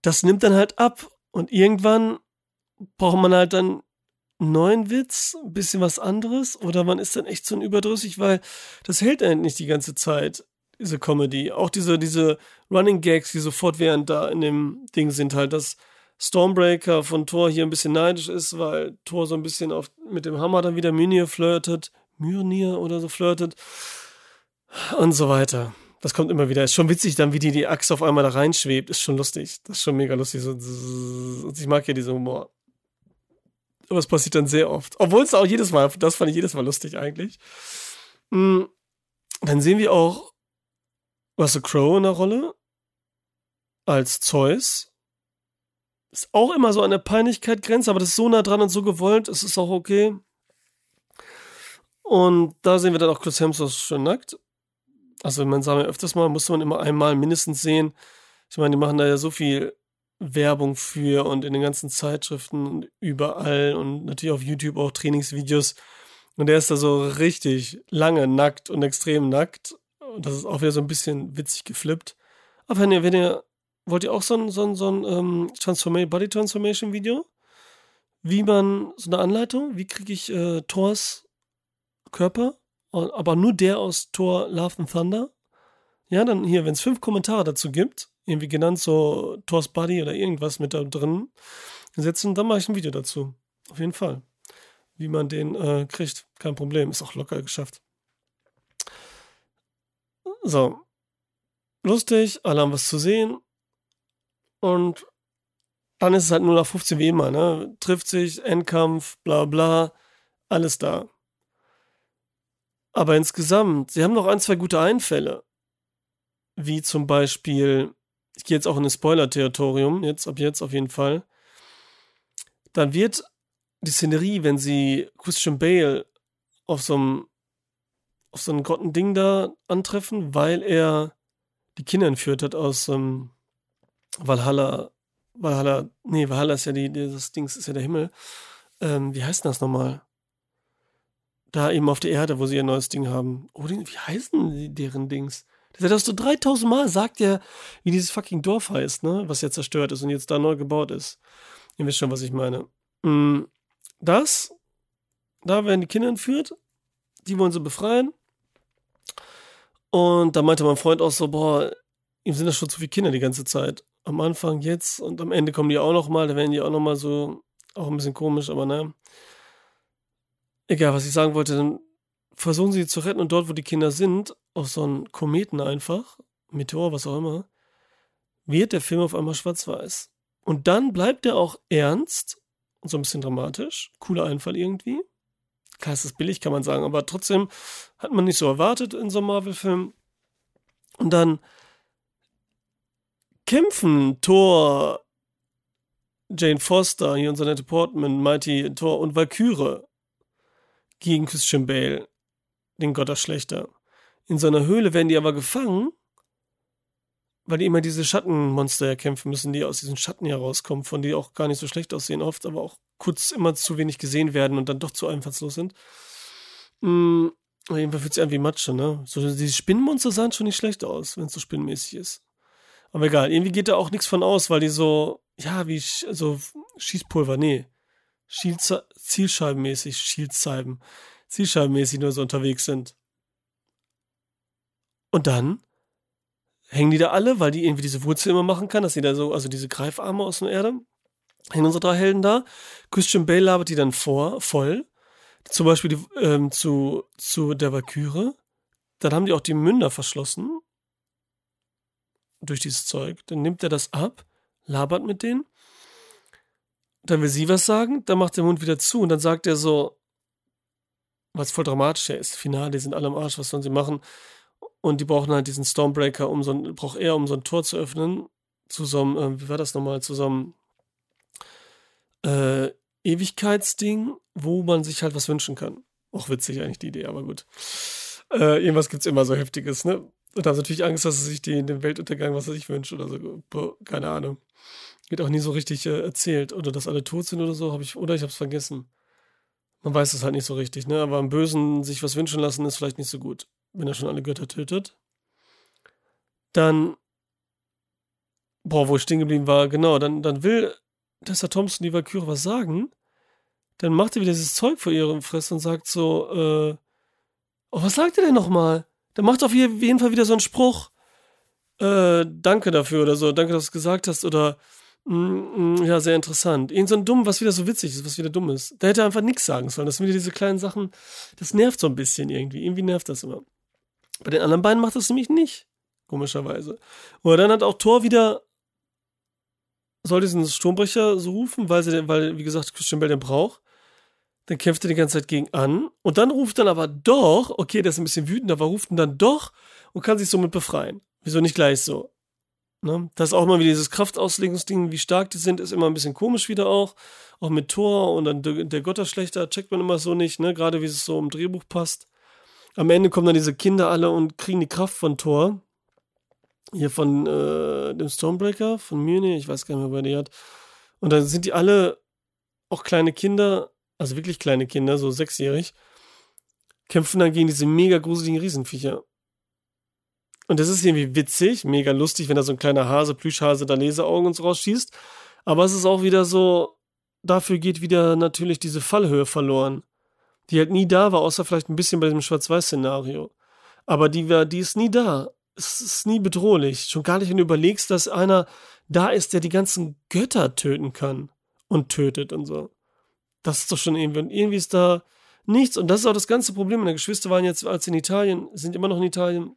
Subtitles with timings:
[0.01, 2.17] das nimmt dann halt ab und irgendwann
[2.97, 3.83] braucht man halt dann
[4.39, 8.41] neuen Witz, ein bisschen was anderes, oder man ist dann echt so ein überdrüssig, weil
[8.83, 10.45] das hält eigentlich nicht die ganze Zeit,
[10.79, 11.51] diese Comedy.
[11.51, 12.37] Auch diese, diese
[12.69, 15.77] Running Gags, die sofort während da in dem Ding sind, halt, dass
[16.19, 20.25] Stormbreaker von Thor hier ein bisschen neidisch ist, weil Thor so ein bisschen auf, mit
[20.25, 23.55] dem Hammer dann wieder Mjolnir flirtet, Mjolnir oder so flirtet
[24.97, 25.73] und so weiter.
[26.01, 26.63] Das kommt immer wieder.
[26.63, 28.89] Ist schon witzig, dann wie die, die Axt auf einmal da reinschwebt.
[28.89, 29.57] Ist schon lustig.
[29.63, 30.45] Das ist schon mega lustig.
[30.45, 32.51] Und ich mag ja diesen Humor.
[33.89, 34.99] Aber es passiert dann sehr oft.
[34.99, 37.39] Obwohl es auch jedes Mal, das fand ich jedes Mal lustig eigentlich.
[38.31, 38.69] Hm,
[39.41, 40.33] dann sehen wir auch
[41.39, 42.53] Russell Crowe in der Rolle.
[43.85, 44.91] Als Zeus.
[46.11, 48.81] Ist auch immer so an der Peinlichkeit aber das ist so nah dran und so
[48.81, 50.15] gewollt, es ist auch okay.
[52.01, 54.37] Und da sehen wir dann auch Chris Hemsworth schon nackt.
[55.23, 57.93] Also man sagt ja öfters mal, muss man immer einmal mindestens sehen.
[58.49, 59.75] Ich meine, die machen da ja so viel
[60.19, 65.75] Werbung für und in den ganzen Zeitschriften und überall und natürlich auf YouTube auch Trainingsvideos.
[66.35, 69.75] Und der ist da so richtig lange nackt und extrem nackt.
[69.99, 72.15] Und das ist auch wieder so ein bisschen witzig geflippt.
[72.67, 73.43] Aber wenn ihr, wenn ihr,
[73.85, 77.25] wollt ihr auch so ein, so ein, so ein ähm, Transformation, Body Transformation Video?
[78.23, 81.27] Wie man, so eine Anleitung, wie kriege ich äh, Thors
[82.11, 82.57] Körper
[82.91, 85.29] aber nur der aus Thor Love and Thunder.
[86.09, 90.13] Ja, dann hier, wenn es fünf Kommentare dazu gibt, irgendwie genannt so Thor's Buddy oder
[90.13, 91.29] irgendwas mit da drin
[91.95, 93.33] setzen, dann mache ich ein Video dazu.
[93.69, 94.21] Auf jeden Fall.
[94.95, 97.81] Wie man den äh, kriegt, kein Problem, ist auch locker geschafft.
[100.43, 100.79] So.
[101.83, 103.37] Lustig, alle haben was zu sehen.
[104.59, 105.05] Und
[105.99, 107.75] dann ist es halt nur nach 15 wie immer, ne?
[107.79, 109.93] Trifft sich, Endkampf, bla bla,
[110.49, 111.09] alles da.
[112.93, 115.43] Aber insgesamt, sie haben noch ein, zwei gute Einfälle.
[116.57, 117.93] Wie zum Beispiel,
[118.35, 121.23] ich gehe jetzt auch in das Spoiler-Territorium, jetzt ab jetzt auf jeden Fall.
[122.73, 123.23] Dann wird
[123.81, 126.07] die Szenerie, wenn sie Christian Bale
[126.65, 127.27] auf so einem
[128.31, 131.15] auf so einem Grottending da antreffen, weil er
[131.77, 133.31] die Kinder entführt hat aus ähm,
[134.17, 134.91] Valhalla.
[135.33, 138.11] Valhalla, nee, Valhalla ist ja die, das Dings ist ja der Himmel.
[138.81, 140.01] Ähm, wie heißt das nochmal?
[141.51, 143.47] Da eben auf der Erde, wo sie ihr neues Ding haben.
[143.53, 145.45] Oh, wie heißen die, deren Dings?
[145.79, 147.39] Das hat so 3000 Mal sagt ja,
[147.83, 149.23] wie dieses fucking Dorf heißt, ne?
[149.27, 151.19] Was ja zerstört ist und jetzt da neu gebaut ist.
[151.77, 152.67] Ihr wisst schon, was ich meine.
[153.03, 153.43] Mm,
[153.99, 154.53] das,
[155.43, 156.55] da werden die Kinder entführt.
[157.27, 158.13] Die wollen sie befreien.
[159.89, 161.71] Und da meinte mein Freund auch so, boah,
[162.23, 163.83] ihm sind das schon zu viele Kinder die ganze Zeit.
[164.03, 166.69] Am Anfang jetzt und am Ende kommen die auch noch mal, da werden die auch
[166.69, 167.43] noch mal so,
[167.75, 168.93] auch ein bisschen komisch, aber ne.
[170.67, 171.79] Egal, was ich sagen wollte, dann
[172.37, 176.19] versuchen sie zu retten und dort, wo die Kinder sind, auf so einen Kometen einfach,
[176.51, 177.49] Meteor, was auch immer,
[178.45, 180.11] wird der Film auf einmal schwarz-weiß.
[180.45, 182.41] Und dann bleibt er auch ernst
[182.79, 183.91] und so ein bisschen dramatisch.
[183.99, 185.01] Cooler Einfall irgendwie.
[185.79, 187.49] Klar, es ist billig, kann man sagen, aber trotzdem
[187.97, 189.93] hat man nicht so erwartet in so einem Marvel-Film.
[190.97, 191.39] Und dann
[193.45, 195.03] kämpfen Thor,
[196.29, 199.81] Jane Foster, hier unser nette Portman, Mighty Thor und Valkyrie
[200.99, 202.07] gegen Christian Bale,
[202.77, 203.69] den Gotterschlechter.
[204.27, 205.91] In so einer Höhle werden die aber gefangen,
[207.45, 211.33] weil die immer diese Schattenmonster erkämpfen müssen, die aus diesen Schatten herauskommen, von die auch
[211.33, 214.67] gar nicht so schlecht aussehen oft, aber auch kurz immer zu wenig gesehen werden und
[214.67, 215.73] dann doch zu einfallslos sind.
[216.81, 217.31] Mhm.
[217.69, 219.03] Jedenfalls fühlt sich an wie Matsche, ne?
[219.05, 222.23] So, diese Spinnenmonster sahen schon nicht schlecht aus, wenn es so spinnenmäßig ist.
[222.91, 226.39] Aber egal, irgendwie geht da auch nichts von aus, weil die so, ja, wie, so
[226.77, 227.65] Schießpulver, nee.
[228.29, 230.81] Zielscheibenmäßig, Schießscheiben,
[231.27, 232.95] Zielscheibenmäßig nur so unterwegs sind.
[235.11, 235.61] Und dann
[236.67, 239.15] hängen die da alle, weil die irgendwie diese Wurzel immer machen kann, dass sie da
[239.15, 240.73] so, also diese Greifarme aus der Erde,
[241.51, 242.43] hängen unsere drei Helden da.
[242.91, 244.85] Christian Bale labert die dann vor, voll.
[245.45, 248.31] Zum Beispiel die, ähm, zu, zu der Valkyrie.
[248.99, 250.59] Dann haben die auch die Münder verschlossen.
[252.41, 253.25] Durch dieses Zeug.
[253.27, 254.25] Dann nimmt er das ab,
[254.65, 255.45] labert mit denen.
[257.03, 259.55] Dann will sie was sagen, dann macht der Mund wieder zu und dann sagt er
[259.55, 259.96] so,
[261.37, 264.01] was voll dramatisch ist, Finale, die sind alle am Arsch, was sollen sie machen?
[264.81, 267.63] Und die brauchen halt diesen Stormbreaker, um so ein, braucht er, um so ein Tor
[267.63, 268.27] zu öffnen,
[268.69, 270.53] zu so einem, äh, wie war das nochmal, zu so einem
[272.25, 272.71] äh,
[273.03, 275.83] Ewigkeitsding, wo man sich halt was wünschen kann.
[276.11, 277.45] Auch witzig eigentlich die Idee, aber gut.
[278.31, 279.99] Äh, irgendwas es immer so Heftiges, ne?
[280.35, 282.69] Und da haben sie natürlich Angst, dass sie sich die, den Weltuntergang, was er sich
[282.69, 283.43] wünscht oder so.
[283.49, 284.37] Boah, keine Ahnung.
[285.09, 286.53] Wird auch nie so richtig äh, erzählt.
[286.53, 288.87] Oder dass alle tot sind oder so, habe ich, oder ich habe es vergessen.
[289.87, 291.01] Man weiß es halt nicht so richtig, ne?
[291.01, 294.09] Aber am Bösen sich was wünschen lassen ist vielleicht nicht so gut wenn er schon
[294.09, 294.97] alle Götter tötet.
[296.53, 296.97] Dann,
[298.63, 300.73] boah, wo ich stehen geblieben war, genau, dann, dann will
[301.25, 302.91] Tessa Thompson die Valkyrie was sagen.
[303.77, 306.77] Dann macht er wieder dieses Zeug vor ihrem Fresse und sagt so, äh,
[307.69, 308.87] oh, was sagt er denn nochmal?
[309.13, 310.91] Dann macht auf jeden Fall wieder so einen Spruch,
[311.79, 314.57] äh, danke dafür oder so, danke, dass du es gesagt hast oder,
[315.05, 316.71] ja, sehr interessant.
[316.71, 318.75] Irgend so ein Dumm, was wieder so witzig ist, was wieder dumm ist.
[318.79, 319.85] Da hätte er einfach nichts sagen sollen.
[319.85, 320.91] Das sind wieder diese kleinen Sachen,
[321.37, 322.65] das nervt so ein bisschen irgendwie.
[322.65, 323.41] Irgendwie nervt das immer.
[324.23, 325.65] Bei den anderen beiden macht das nämlich nicht.
[326.07, 326.77] Komischerweise.
[327.23, 328.41] Oder dann hat auch Thor wieder
[330.07, 333.61] soll diesen Sturmbrecher so rufen, weil sie, weil, wie gesagt, Christian Bell den braucht.
[334.45, 335.89] Dann kämpft er die ganze Zeit gegen an.
[336.01, 338.97] Und dann ruft dann aber doch, okay, der ist ein bisschen wütend, aber ruft ihn
[338.97, 339.51] dann doch
[339.91, 341.01] und kann sich somit befreien.
[341.21, 342.13] Wieso nicht gleich so?
[342.87, 343.09] Ne?
[343.15, 346.13] Das ist auch mal wieder dieses Kraftauslegungsding, wie stark die sind, ist immer ein bisschen
[346.13, 346.95] komisch wieder auch.
[347.39, 350.53] Auch mit Thor und dann der, der checkt man immer so nicht, ne?
[350.53, 352.07] Gerade wie es so im Drehbuch passt.
[352.75, 355.61] Am Ende kommen dann diese Kinder alle und kriegen die Kraft von Thor.
[356.73, 360.31] Hier von äh, dem Stormbreaker, von Mjölnir, ich weiß gar nicht mehr, wer die hat.
[360.99, 361.99] Und dann sind die alle
[362.69, 365.73] auch kleine Kinder, also wirklich kleine Kinder, so sechsjährig,
[366.89, 369.03] kämpfen dann gegen diese mega gruseligen Riesenviecher.
[370.47, 373.75] Und das ist irgendwie witzig, mega lustig, wenn da so ein kleiner Hase, Plüschhase, da
[373.75, 374.93] Laseraugen und so rausschießt.
[375.45, 376.77] Aber es ist auch wieder so,
[377.23, 379.83] dafür geht wieder natürlich diese Fallhöhe verloren
[380.49, 383.31] die halt nie da war, außer vielleicht ein bisschen bei dem Schwarz-Weiß-Szenario.
[383.85, 385.29] Aber die, war, die ist nie da.
[385.55, 386.85] Es ist nie bedrohlich.
[386.85, 388.47] Schon gar nicht, wenn du überlegst, dass einer
[388.87, 391.31] da ist, der die ganzen Götter töten kann
[391.67, 392.69] und tötet und so.
[393.43, 395.03] Das ist doch schon irgendwie, irgendwie ist da
[395.45, 395.77] nichts.
[395.77, 396.81] Und das ist auch das ganze Problem.
[396.81, 399.55] Meine Geschwister waren jetzt, als in Italien, sind immer noch in Italien.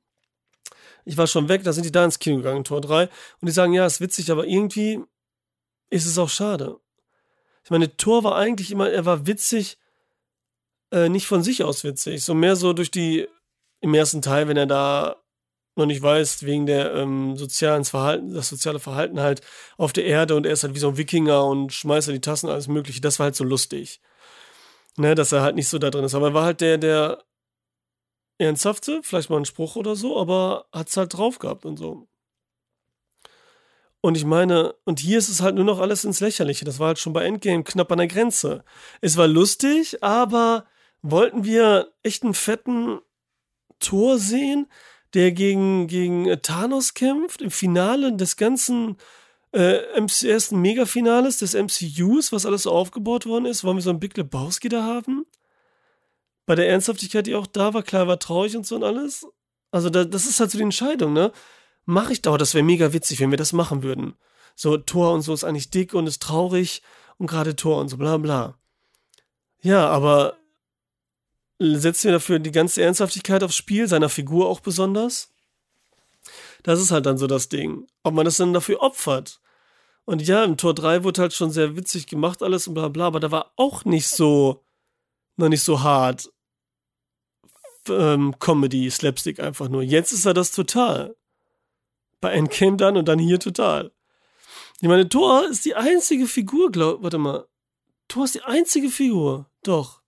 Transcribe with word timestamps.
Ich 1.04 1.16
war 1.16 1.26
schon 1.26 1.48
weg, 1.48 1.64
da 1.64 1.72
sind 1.72 1.84
die 1.84 1.92
da 1.92 2.04
ins 2.04 2.18
Kino 2.18 2.36
gegangen, 2.36 2.64
Tor 2.64 2.80
3. 2.80 3.04
Und 3.04 3.10
die 3.42 3.52
sagen, 3.52 3.72
ja, 3.72 3.86
ist 3.86 4.00
witzig, 4.00 4.30
aber 4.30 4.46
irgendwie 4.46 5.00
ist 5.90 6.06
es 6.06 6.18
auch 6.18 6.28
schade. 6.28 6.78
Ich 7.64 7.70
meine, 7.70 7.96
Tor 7.96 8.24
war 8.24 8.36
eigentlich 8.36 8.70
immer, 8.70 8.90
er 8.90 9.04
war 9.04 9.26
witzig, 9.26 9.78
äh, 10.92 11.08
nicht 11.08 11.26
von 11.26 11.42
sich 11.42 11.62
aus 11.62 11.84
witzig, 11.84 12.24
so 12.24 12.34
mehr 12.34 12.56
so 12.56 12.72
durch 12.72 12.90
die, 12.90 13.28
im 13.80 13.94
ersten 13.94 14.22
Teil, 14.22 14.48
wenn 14.48 14.56
er 14.56 14.66
da 14.66 15.16
noch 15.76 15.86
nicht 15.86 16.02
weiß, 16.02 16.44
wegen 16.44 16.66
der 16.66 16.94
ähm, 16.94 17.36
sozialen 17.36 17.84
Verhalten, 17.84 18.34
das 18.34 18.48
soziale 18.48 18.80
Verhalten 18.80 19.20
halt 19.20 19.40
auf 19.76 19.92
der 19.92 20.04
Erde 20.04 20.36
und 20.36 20.46
er 20.46 20.52
ist 20.52 20.62
halt 20.62 20.74
wie 20.74 20.78
so 20.78 20.88
ein 20.88 20.96
Wikinger 20.96 21.44
und 21.44 21.72
schmeißt 21.72 22.08
da 22.08 22.12
die 22.12 22.20
Tassen, 22.20 22.50
alles 22.50 22.68
mögliche, 22.68 23.00
das 23.00 23.18
war 23.18 23.24
halt 23.24 23.36
so 23.36 23.44
lustig. 23.44 24.00
Ne, 24.96 25.14
dass 25.14 25.32
er 25.32 25.42
halt 25.42 25.54
nicht 25.54 25.68
so 25.68 25.78
da 25.78 25.88
drin 25.90 26.04
ist. 26.04 26.14
Aber 26.14 26.28
er 26.28 26.34
war 26.34 26.44
halt 26.44 26.60
der, 26.60 26.76
der 26.76 27.22
ernsthafte, 28.40 29.00
vielleicht 29.02 29.30
mal 29.30 29.38
ein 29.38 29.44
Spruch 29.44 29.76
oder 29.76 29.96
so, 29.96 30.18
aber 30.18 30.66
hat's 30.72 30.96
halt 30.96 31.14
drauf 31.14 31.38
gehabt 31.38 31.64
und 31.64 31.76
so. 31.76 32.08
Und 34.02 34.16
ich 34.16 34.24
meine, 34.24 34.74
und 34.84 34.98
hier 35.00 35.18
ist 35.18 35.28
es 35.28 35.42
halt 35.42 35.54
nur 35.56 35.64
noch 35.64 35.78
alles 35.78 36.04
ins 36.04 36.20
Lächerliche. 36.20 36.64
Das 36.64 36.78
war 36.78 36.88
halt 36.88 36.98
schon 36.98 37.12
bei 37.12 37.24
Endgame 37.24 37.64
knapp 37.64 37.92
an 37.92 37.98
der 37.98 38.06
Grenze. 38.06 38.64
Es 39.02 39.16
war 39.18 39.28
lustig, 39.28 40.02
aber 40.02 40.64
wollten 41.02 41.44
wir 41.44 41.92
echt 42.02 42.22
einen 42.22 42.34
fetten 42.34 43.00
Tor 43.78 44.18
sehen, 44.18 44.66
der 45.14 45.32
gegen, 45.32 45.86
gegen 45.86 46.26
äh, 46.26 46.38
Thanos 46.38 46.94
kämpft, 46.94 47.42
im 47.42 47.50
Finale 47.50 48.14
des 48.14 48.36
ganzen 48.36 48.96
äh, 49.52 49.80
ersten 50.24 50.60
Megafinales 50.60 51.38
des 51.38 51.54
MCUs, 51.54 52.32
was 52.32 52.46
alles 52.46 52.62
so 52.62 52.70
aufgebaut 52.70 53.26
worden 53.26 53.46
ist. 53.46 53.64
Wollen 53.64 53.76
wir 53.76 53.82
so 53.82 53.90
einen 53.90 54.00
Big 54.00 54.16
Lebowski 54.16 54.68
da 54.68 54.84
haben? 54.84 55.26
Bei 56.50 56.56
der 56.56 56.68
Ernsthaftigkeit, 56.68 57.28
die 57.28 57.36
auch 57.36 57.46
da 57.46 57.74
war, 57.74 57.84
klar 57.84 58.08
war 58.08 58.18
traurig 58.18 58.56
und 58.56 58.66
so 58.66 58.74
und 58.74 58.82
alles. 58.82 59.24
Also 59.70 59.88
da, 59.88 60.02
das 60.02 60.26
ist 60.26 60.40
halt 60.40 60.50
so 60.50 60.58
die 60.58 60.64
Entscheidung, 60.64 61.12
ne? 61.12 61.30
mache 61.84 62.12
ich 62.12 62.22
doch, 62.22 62.36
das 62.38 62.54
wäre 62.54 62.64
mega 62.64 62.92
witzig, 62.92 63.20
wenn 63.20 63.30
wir 63.30 63.38
das 63.38 63.52
machen 63.52 63.84
würden. 63.84 64.14
So, 64.56 64.76
Thor 64.76 65.14
und 65.14 65.22
so 65.22 65.32
ist 65.32 65.44
eigentlich 65.44 65.70
dick 65.70 65.94
und 65.94 66.08
ist 66.08 66.20
traurig 66.20 66.82
und 67.18 67.28
gerade 67.28 67.54
Thor 67.54 67.78
und 67.78 67.88
so, 67.88 67.96
bla 67.98 68.16
bla. 68.16 68.58
Ja, 69.62 69.88
aber 69.90 70.38
setzen 71.60 72.06
wir 72.06 72.12
dafür 72.14 72.40
die 72.40 72.50
ganze 72.50 72.82
Ernsthaftigkeit 72.82 73.44
aufs 73.44 73.54
Spiel, 73.54 73.86
seiner 73.86 74.08
Figur 74.08 74.48
auch 74.48 74.58
besonders? 74.58 75.32
Das 76.64 76.80
ist 76.80 76.90
halt 76.90 77.06
dann 77.06 77.16
so 77.16 77.28
das 77.28 77.48
Ding. 77.48 77.86
Ob 78.02 78.14
man 78.14 78.24
das 78.24 78.38
dann 78.38 78.52
dafür 78.52 78.82
opfert. 78.82 79.40
Und 80.04 80.20
ja, 80.26 80.42
im 80.42 80.56
Tor 80.56 80.74
3 80.74 81.04
wurde 81.04 81.20
halt 81.20 81.32
schon 81.32 81.52
sehr 81.52 81.76
witzig 81.76 82.08
gemacht 82.08 82.42
alles 82.42 82.66
und 82.66 82.74
bla 82.74 82.88
bla, 82.88 83.06
aber 83.06 83.20
da 83.20 83.30
war 83.30 83.52
auch 83.54 83.84
nicht 83.84 84.08
so, 84.08 84.64
noch 85.36 85.48
nicht 85.48 85.62
so 85.62 85.84
hart 85.84 86.28
ähm, 87.88 88.38
Comedy, 88.38 88.90
Slapstick 88.90 89.40
einfach 89.40 89.68
nur. 89.68 89.82
Jetzt 89.82 90.12
ist 90.12 90.26
er 90.26 90.34
das 90.34 90.52
total. 90.52 91.16
Bei 92.20 92.32
Endgame 92.32 92.76
dann 92.76 92.96
und 92.96 93.08
dann 93.08 93.18
hier 93.18 93.38
total. 93.38 93.92
Ich 94.80 94.88
meine, 94.88 95.08
Thor 95.08 95.46
ist 95.48 95.64
die 95.64 95.74
einzige 95.74 96.26
Figur, 96.26 96.70
glaub, 96.70 97.02
warte 97.02 97.18
mal. 97.18 97.46
Thor 98.08 98.24
ist 98.24 98.34
die 98.34 98.42
einzige 98.42 98.88
Figur, 98.88 99.50
doch. 99.62 100.02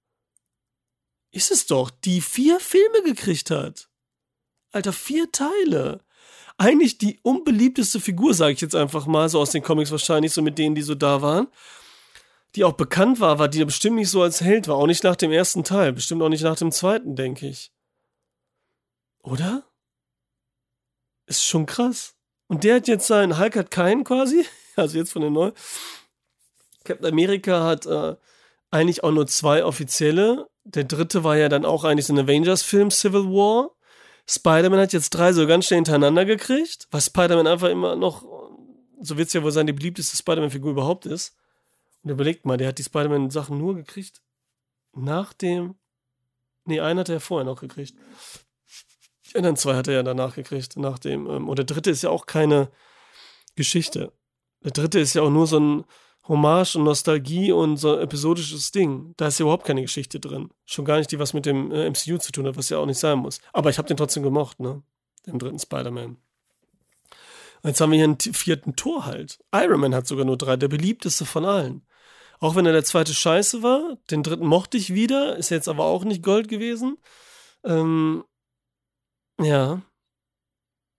Ist 1.31 1.50
es 1.50 1.67
doch, 1.67 1.91
die 1.91 2.21
vier 2.21 2.61
Filme 2.61 3.02
gekriegt 3.05 3.50
hat. 3.50 3.88
Alter, 4.71 4.93
vier 4.93 5.31
Teile. 5.31 6.00
Eigentlich 6.59 6.99
die 6.99 7.19
unbeliebteste 7.23 8.00
Figur, 8.00 8.35
sage 8.35 8.52
ich 8.52 8.61
jetzt 8.61 8.75
einfach 8.75 9.07
mal, 9.07 9.29
so 9.29 9.41
aus 9.41 9.50
den 9.50 9.62
Comics 9.62 9.91
wahrscheinlich, 9.91 10.33
so 10.33 10.43
mit 10.43 10.59
denen, 10.59 10.75
die 10.75 10.83
so 10.83 10.95
da 10.95 11.23
waren. 11.23 11.49
Die 12.54 12.64
auch 12.64 12.75
bekannt 12.75 13.21
war, 13.21 13.38
war 13.38 13.49
die 13.49 13.64
bestimmt 13.64 13.97
nicht 13.97 14.11
so 14.11 14.23
als 14.23 14.40
Held 14.42 14.68
war. 14.68 14.76
Auch 14.76 14.87
nicht 14.87 15.04
nach 15.04 15.16
dem 15.16 15.32
ersten 15.32 15.64
Teil. 15.64 15.92
Bestimmt 15.92 16.23
auch 16.23 16.28
nicht 16.28 16.44
nach 16.44 16.56
dem 16.56 16.71
zweiten, 16.71 17.16
denke 17.16 17.47
ich. 17.47 17.73
Oder? 19.23 19.64
Ist 21.26 21.44
schon 21.44 21.66
krass. 21.66 22.14
Und 22.49 22.64
der 22.64 22.76
hat 22.76 22.88
jetzt 22.88 23.06
seinen, 23.06 23.38
Hulk 23.38 23.56
hat 23.56 23.71
keinen 23.71 24.04
quasi, 24.04 24.44
also 24.76 24.99
jetzt 24.99 25.12
von 25.12 25.23
den 25.23 25.32
neuen. 25.32 25.52
Captain 26.85 27.06
America 27.06 27.64
hat 27.64 27.87
äh, 27.87 28.16
eigentlich 28.71 29.04
auch 29.04 29.12
nur 29.12 29.26
zwei 29.26 29.64
offizielle. 29.64 30.49
Der 30.64 30.85
dritte 30.85 31.25
war 31.25 31.37
ja 31.37 31.49
dann 31.49 31.64
auch 31.64 31.85
eigentlich 31.85 32.06
so 32.06 32.12
ein 32.12 32.18
Avengers-Film, 32.18 32.90
Civil 32.90 33.25
War. 33.26 33.71
Spider-Man 34.28 34.80
hat 34.80 34.92
jetzt 34.92 35.11
drei 35.11 35.32
so 35.32 35.47
ganz 35.47 35.66
schnell 35.66 35.78
hintereinander 35.78 36.25
gekriegt, 36.25 36.87
was 36.90 37.06
Spider-Man 37.06 37.47
einfach 37.47 37.68
immer 37.68 37.97
noch, 37.97 38.25
so 39.00 39.16
wird 39.16 39.28
es 39.28 39.32
ja 39.32 39.42
wohl 39.42 39.50
sein, 39.50 39.66
die 39.66 39.73
beliebteste 39.73 40.16
Spider-Man-Figur 40.16 40.73
überhaupt 40.73 41.06
ist. 41.06 41.35
Und 42.02 42.11
überlegt 42.11 42.47
mal, 42.47 42.56
der 42.56 42.68
hat 42.68 42.78
die 42.78 42.85
Spider-Man-Sachen 42.85 43.56
nur 43.56 43.75
gekriegt 43.75 44.23
nach 44.94 45.32
dem. 45.32 45.76
Nee, 46.64 46.80
einen 46.80 47.00
hat 47.00 47.09
er 47.09 47.16
ja 47.16 47.21
vorher 47.21 47.44
noch 47.44 47.61
gekriegt. 47.61 47.94
Die 49.30 49.37
anderen 49.37 49.56
zwei 49.56 49.75
hat 49.75 49.88
er 49.88 49.94
ja 49.94 50.02
danach 50.02 50.35
gekriegt, 50.35 50.76
nach 50.76 50.99
dem. 50.99 51.26
Ähm, 51.28 51.49
und 51.49 51.59
der 51.59 51.64
dritte 51.64 51.90
ist 51.90 52.02
ja 52.02 52.11
auch 52.11 52.26
keine 52.26 52.71
Geschichte. 53.54 54.12
Der 54.62 54.73
dritte 54.73 55.00
ist 55.00 55.14
ja 55.14 55.23
auch 55.23 55.30
nur 55.30 55.47
so 55.47 55.59
ein 55.59 55.85
Hommage 56.28 56.76
und 56.76 56.85
Nostalgie 56.85 57.50
und 57.50 57.78
so 57.78 57.97
ein 57.97 58.02
episodisches 58.02 58.71
Ding. 58.71 59.14
Da 59.16 59.28
ist 59.28 59.38
ja 59.38 59.44
überhaupt 59.44 59.66
keine 59.66 59.82
Geschichte 59.82 60.21
drin. 60.21 60.50
Schon 60.66 60.85
gar 60.85 60.99
nicht 60.99 61.11
die, 61.11 61.18
was 61.18 61.35
mit 61.35 61.47
dem 61.47 61.73
äh, 61.73 61.88
MCU 61.88 62.18
zu 62.18 62.30
tun 62.30 62.47
hat, 62.47 62.56
was 62.56 62.68
ja 62.68 62.78
auch 62.78 62.87
nicht 62.87 62.99
sein 62.99 63.18
muss. 63.18 63.40
Aber 63.52 63.71
ich 63.71 63.78
habe 63.78 63.88
den 63.88 63.97
trotzdem 63.97 64.23
gemocht, 64.23 64.61
ne? 64.61 64.82
Den 65.26 65.38
dritten 65.38 65.59
Spider-Man. 65.59 66.16
Jetzt 67.64 67.80
haben 67.80 67.92
wir 67.92 67.97
hier 67.97 68.04
einen 68.04 68.18
vierten 68.18 68.75
Tor 68.75 69.06
halt. 69.06 69.38
Iron 69.54 69.80
Man 69.80 69.94
hat 69.94 70.06
sogar 70.06 70.25
nur 70.25 70.37
drei, 70.37 70.56
der 70.56 70.68
beliebteste 70.68 71.25
von 71.25 71.44
allen. 71.44 71.87
Auch 72.43 72.57
wenn 72.57 72.67
er 72.67 72.73
der 72.73 72.83
zweite 72.83 73.15
Scheiße 73.15 73.63
war, 73.63 73.99
den 74.11 74.25
dritten 74.25 74.47
mochte 74.47 74.77
ich 74.77 74.93
wieder, 74.93 75.37
ist 75.37 75.51
jetzt 75.51 75.69
aber 75.69 75.85
auch 75.85 76.03
nicht 76.03 76.25
Gold 76.25 76.49
gewesen. 76.49 76.99
Ähm, 77.63 78.25
ja. 79.41 79.81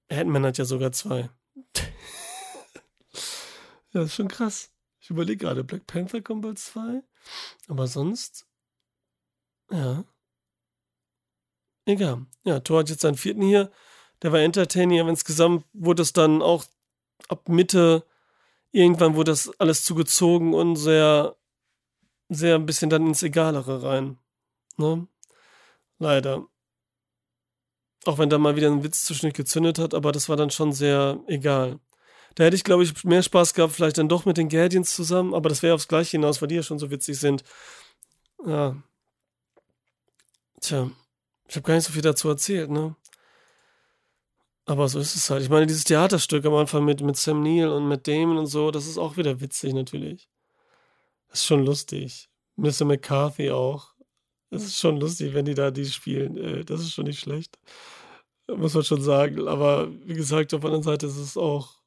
Ant-Man 0.09 0.45
hat 0.45 0.57
ja 0.57 0.63
sogar 0.63 0.93
zwei. 0.93 1.29
ja, 3.91 4.03
ist 4.03 4.15
schon 4.15 4.29
krass. 4.29 4.71
Ich 5.01 5.09
überlege 5.09 5.43
gerade, 5.43 5.65
Black 5.65 5.85
Panther 5.85 6.21
kommt 6.21 6.43
bald 6.43 6.59
zwei. 6.59 7.03
Aber 7.67 7.87
sonst. 7.87 8.47
Ja. 9.69 10.05
Egal. 11.85 12.25
Ja, 12.45 12.61
Thor 12.61 12.79
hat 12.79 12.89
jetzt 12.89 13.01
seinen 13.01 13.17
vierten 13.17 13.41
hier. 13.41 13.69
Der 14.21 14.31
war 14.31 14.39
entertaining, 14.39 15.01
aber 15.01 15.09
insgesamt 15.09 15.65
wurde 15.73 16.03
es 16.03 16.13
dann 16.13 16.41
auch 16.41 16.63
ab 17.27 17.49
Mitte 17.49 18.07
irgendwann 18.73 19.15
wurde 19.15 19.31
das 19.31 19.49
alles 19.59 19.85
zugezogen 19.85 20.53
und 20.53 20.75
sehr, 20.75 21.37
sehr 22.29 22.55
ein 22.55 22.65
bisschen 22.65 22.89
dann 22.89 23.07
ins 23.07 23.23
Egalere 23.23 23.83
rein. 23.83 24.17
Ne? 24.77 25.07
Leider. 25.99 26.45
Auch 28.05 28.17
wenn 28.17 28.29
da 28.29 28.37
mal 28.37 28.57
wieder 28.57 28.67
ein 28.69 28.83
Witz 28.83 29.05
zwischendurch 29.05 29.35
gezündet 29.35 29.79
hat, 29.79 29.93
aber 29.93 30.11
das 30.11 30.27
war 30.27 30.35
dann 30.35 30.49
schon 30.49 30.73
sehr 30.73 31.21
egal. 31.27 31.79
Da 32.35 32.43
hätte 32.43 32.55
ich, 32.55 32.63
glaube 32.63 32.83
ich, 32.83 33.03
mehr 33.03 33.21
Spaß 33.23 33.53
gehabt, 33.53 33.73
vielleicht 33.73 33.97
dann 33.99 34.09
doch 34.09 34.25
mit 34.25 34.37
den 34.37 34.49
Guardians 34.49 34.93
zusammen, 34.95 35.33
aber 35.33 35.49
das 35.49 35.61
wäre 35.61 35.75
aufs 35.75 35.87
Gleiche 35.87 36.17
hinaus, 36.17 36.41
weil 36.41 36.47
die 36.49 36.55
ja 36.55 36.63
schon 36.63 36.79
so 36.79 36.89
witzig 36.91 37.19
sind. 37.19 37.43
Ja. 38.45 38.75
Tja, 40.61 40.89
ich 41.47 41.55
habe 41.55 41.65
gar 41.67 41.75
nicht 41.75 41.85
so 41.85 41.93
viel 41.93 42.01
dazu 42.01 42.27
erzählt, 42.29 42.71
ne? 42.71 42.95
Aber 44.65 44.87
so 44.87 44.99
ist 44.99 45.15
es 45.15 45.29
halt. 45.29 45.43
Ich 45.43 45.49
meine, 45.49 45.67
dieses 45.67 45.83
Theaterstück 45.83 46.45
am 46.45 46.53
Anfang 46.53 46.85
mit, 46.85 47.01
mit 47.01 47.17
Sam 47.17 47.41
Neill 47.43 47.67
und 47.67 47.87
mit 47.87 48.07
Damon 48.07 48.37
und 48.37 48.45
so, 48.45 48.71
das 48.71 48.87
ist 48.87 48.97
auch 48.97 49.17
wieder 49.17 49.41
witzig 49.41 49.73
natürlich. 49.73 50.29
Das 51.27 51.39
ist 51.39 51.45
schon 51.45 51.65
lustig. 51.65 52.29
Mr. 52.55 52.85
McCarthy 52.85 53.51
auch. 53.51 53.93
Das 54.51 54.63
ist 54.63 54.79
schon 54.79 54.97
lustig, 54.99 55.33
wenn 55.33 55.45
die 55.45 55.55
da 55.55 55.71
die 55.71 55.85
spielen. 55.85 56.37
Äh, 56.37 56.63
das 56.65 56.81
ist 56.81 56.93
schon 56.93 57.05
nicht 57.05 57.19
schlecht. 57.19 57.57
Muss 58.47 58.73
man 58.73 58.83
schon 58.83 59.01
sagen. 59.01 59.47
Aber 59.47 59.91
wie 60.05 60.13
gesagt, 60.13 60.53
auf 60.53 60.61
der 60.61 60.67
anderen 60.69 60.83
Seite 60.83 61.07
ist 61.07 61.17
es 61.17 61.37
auch 61.37 61.81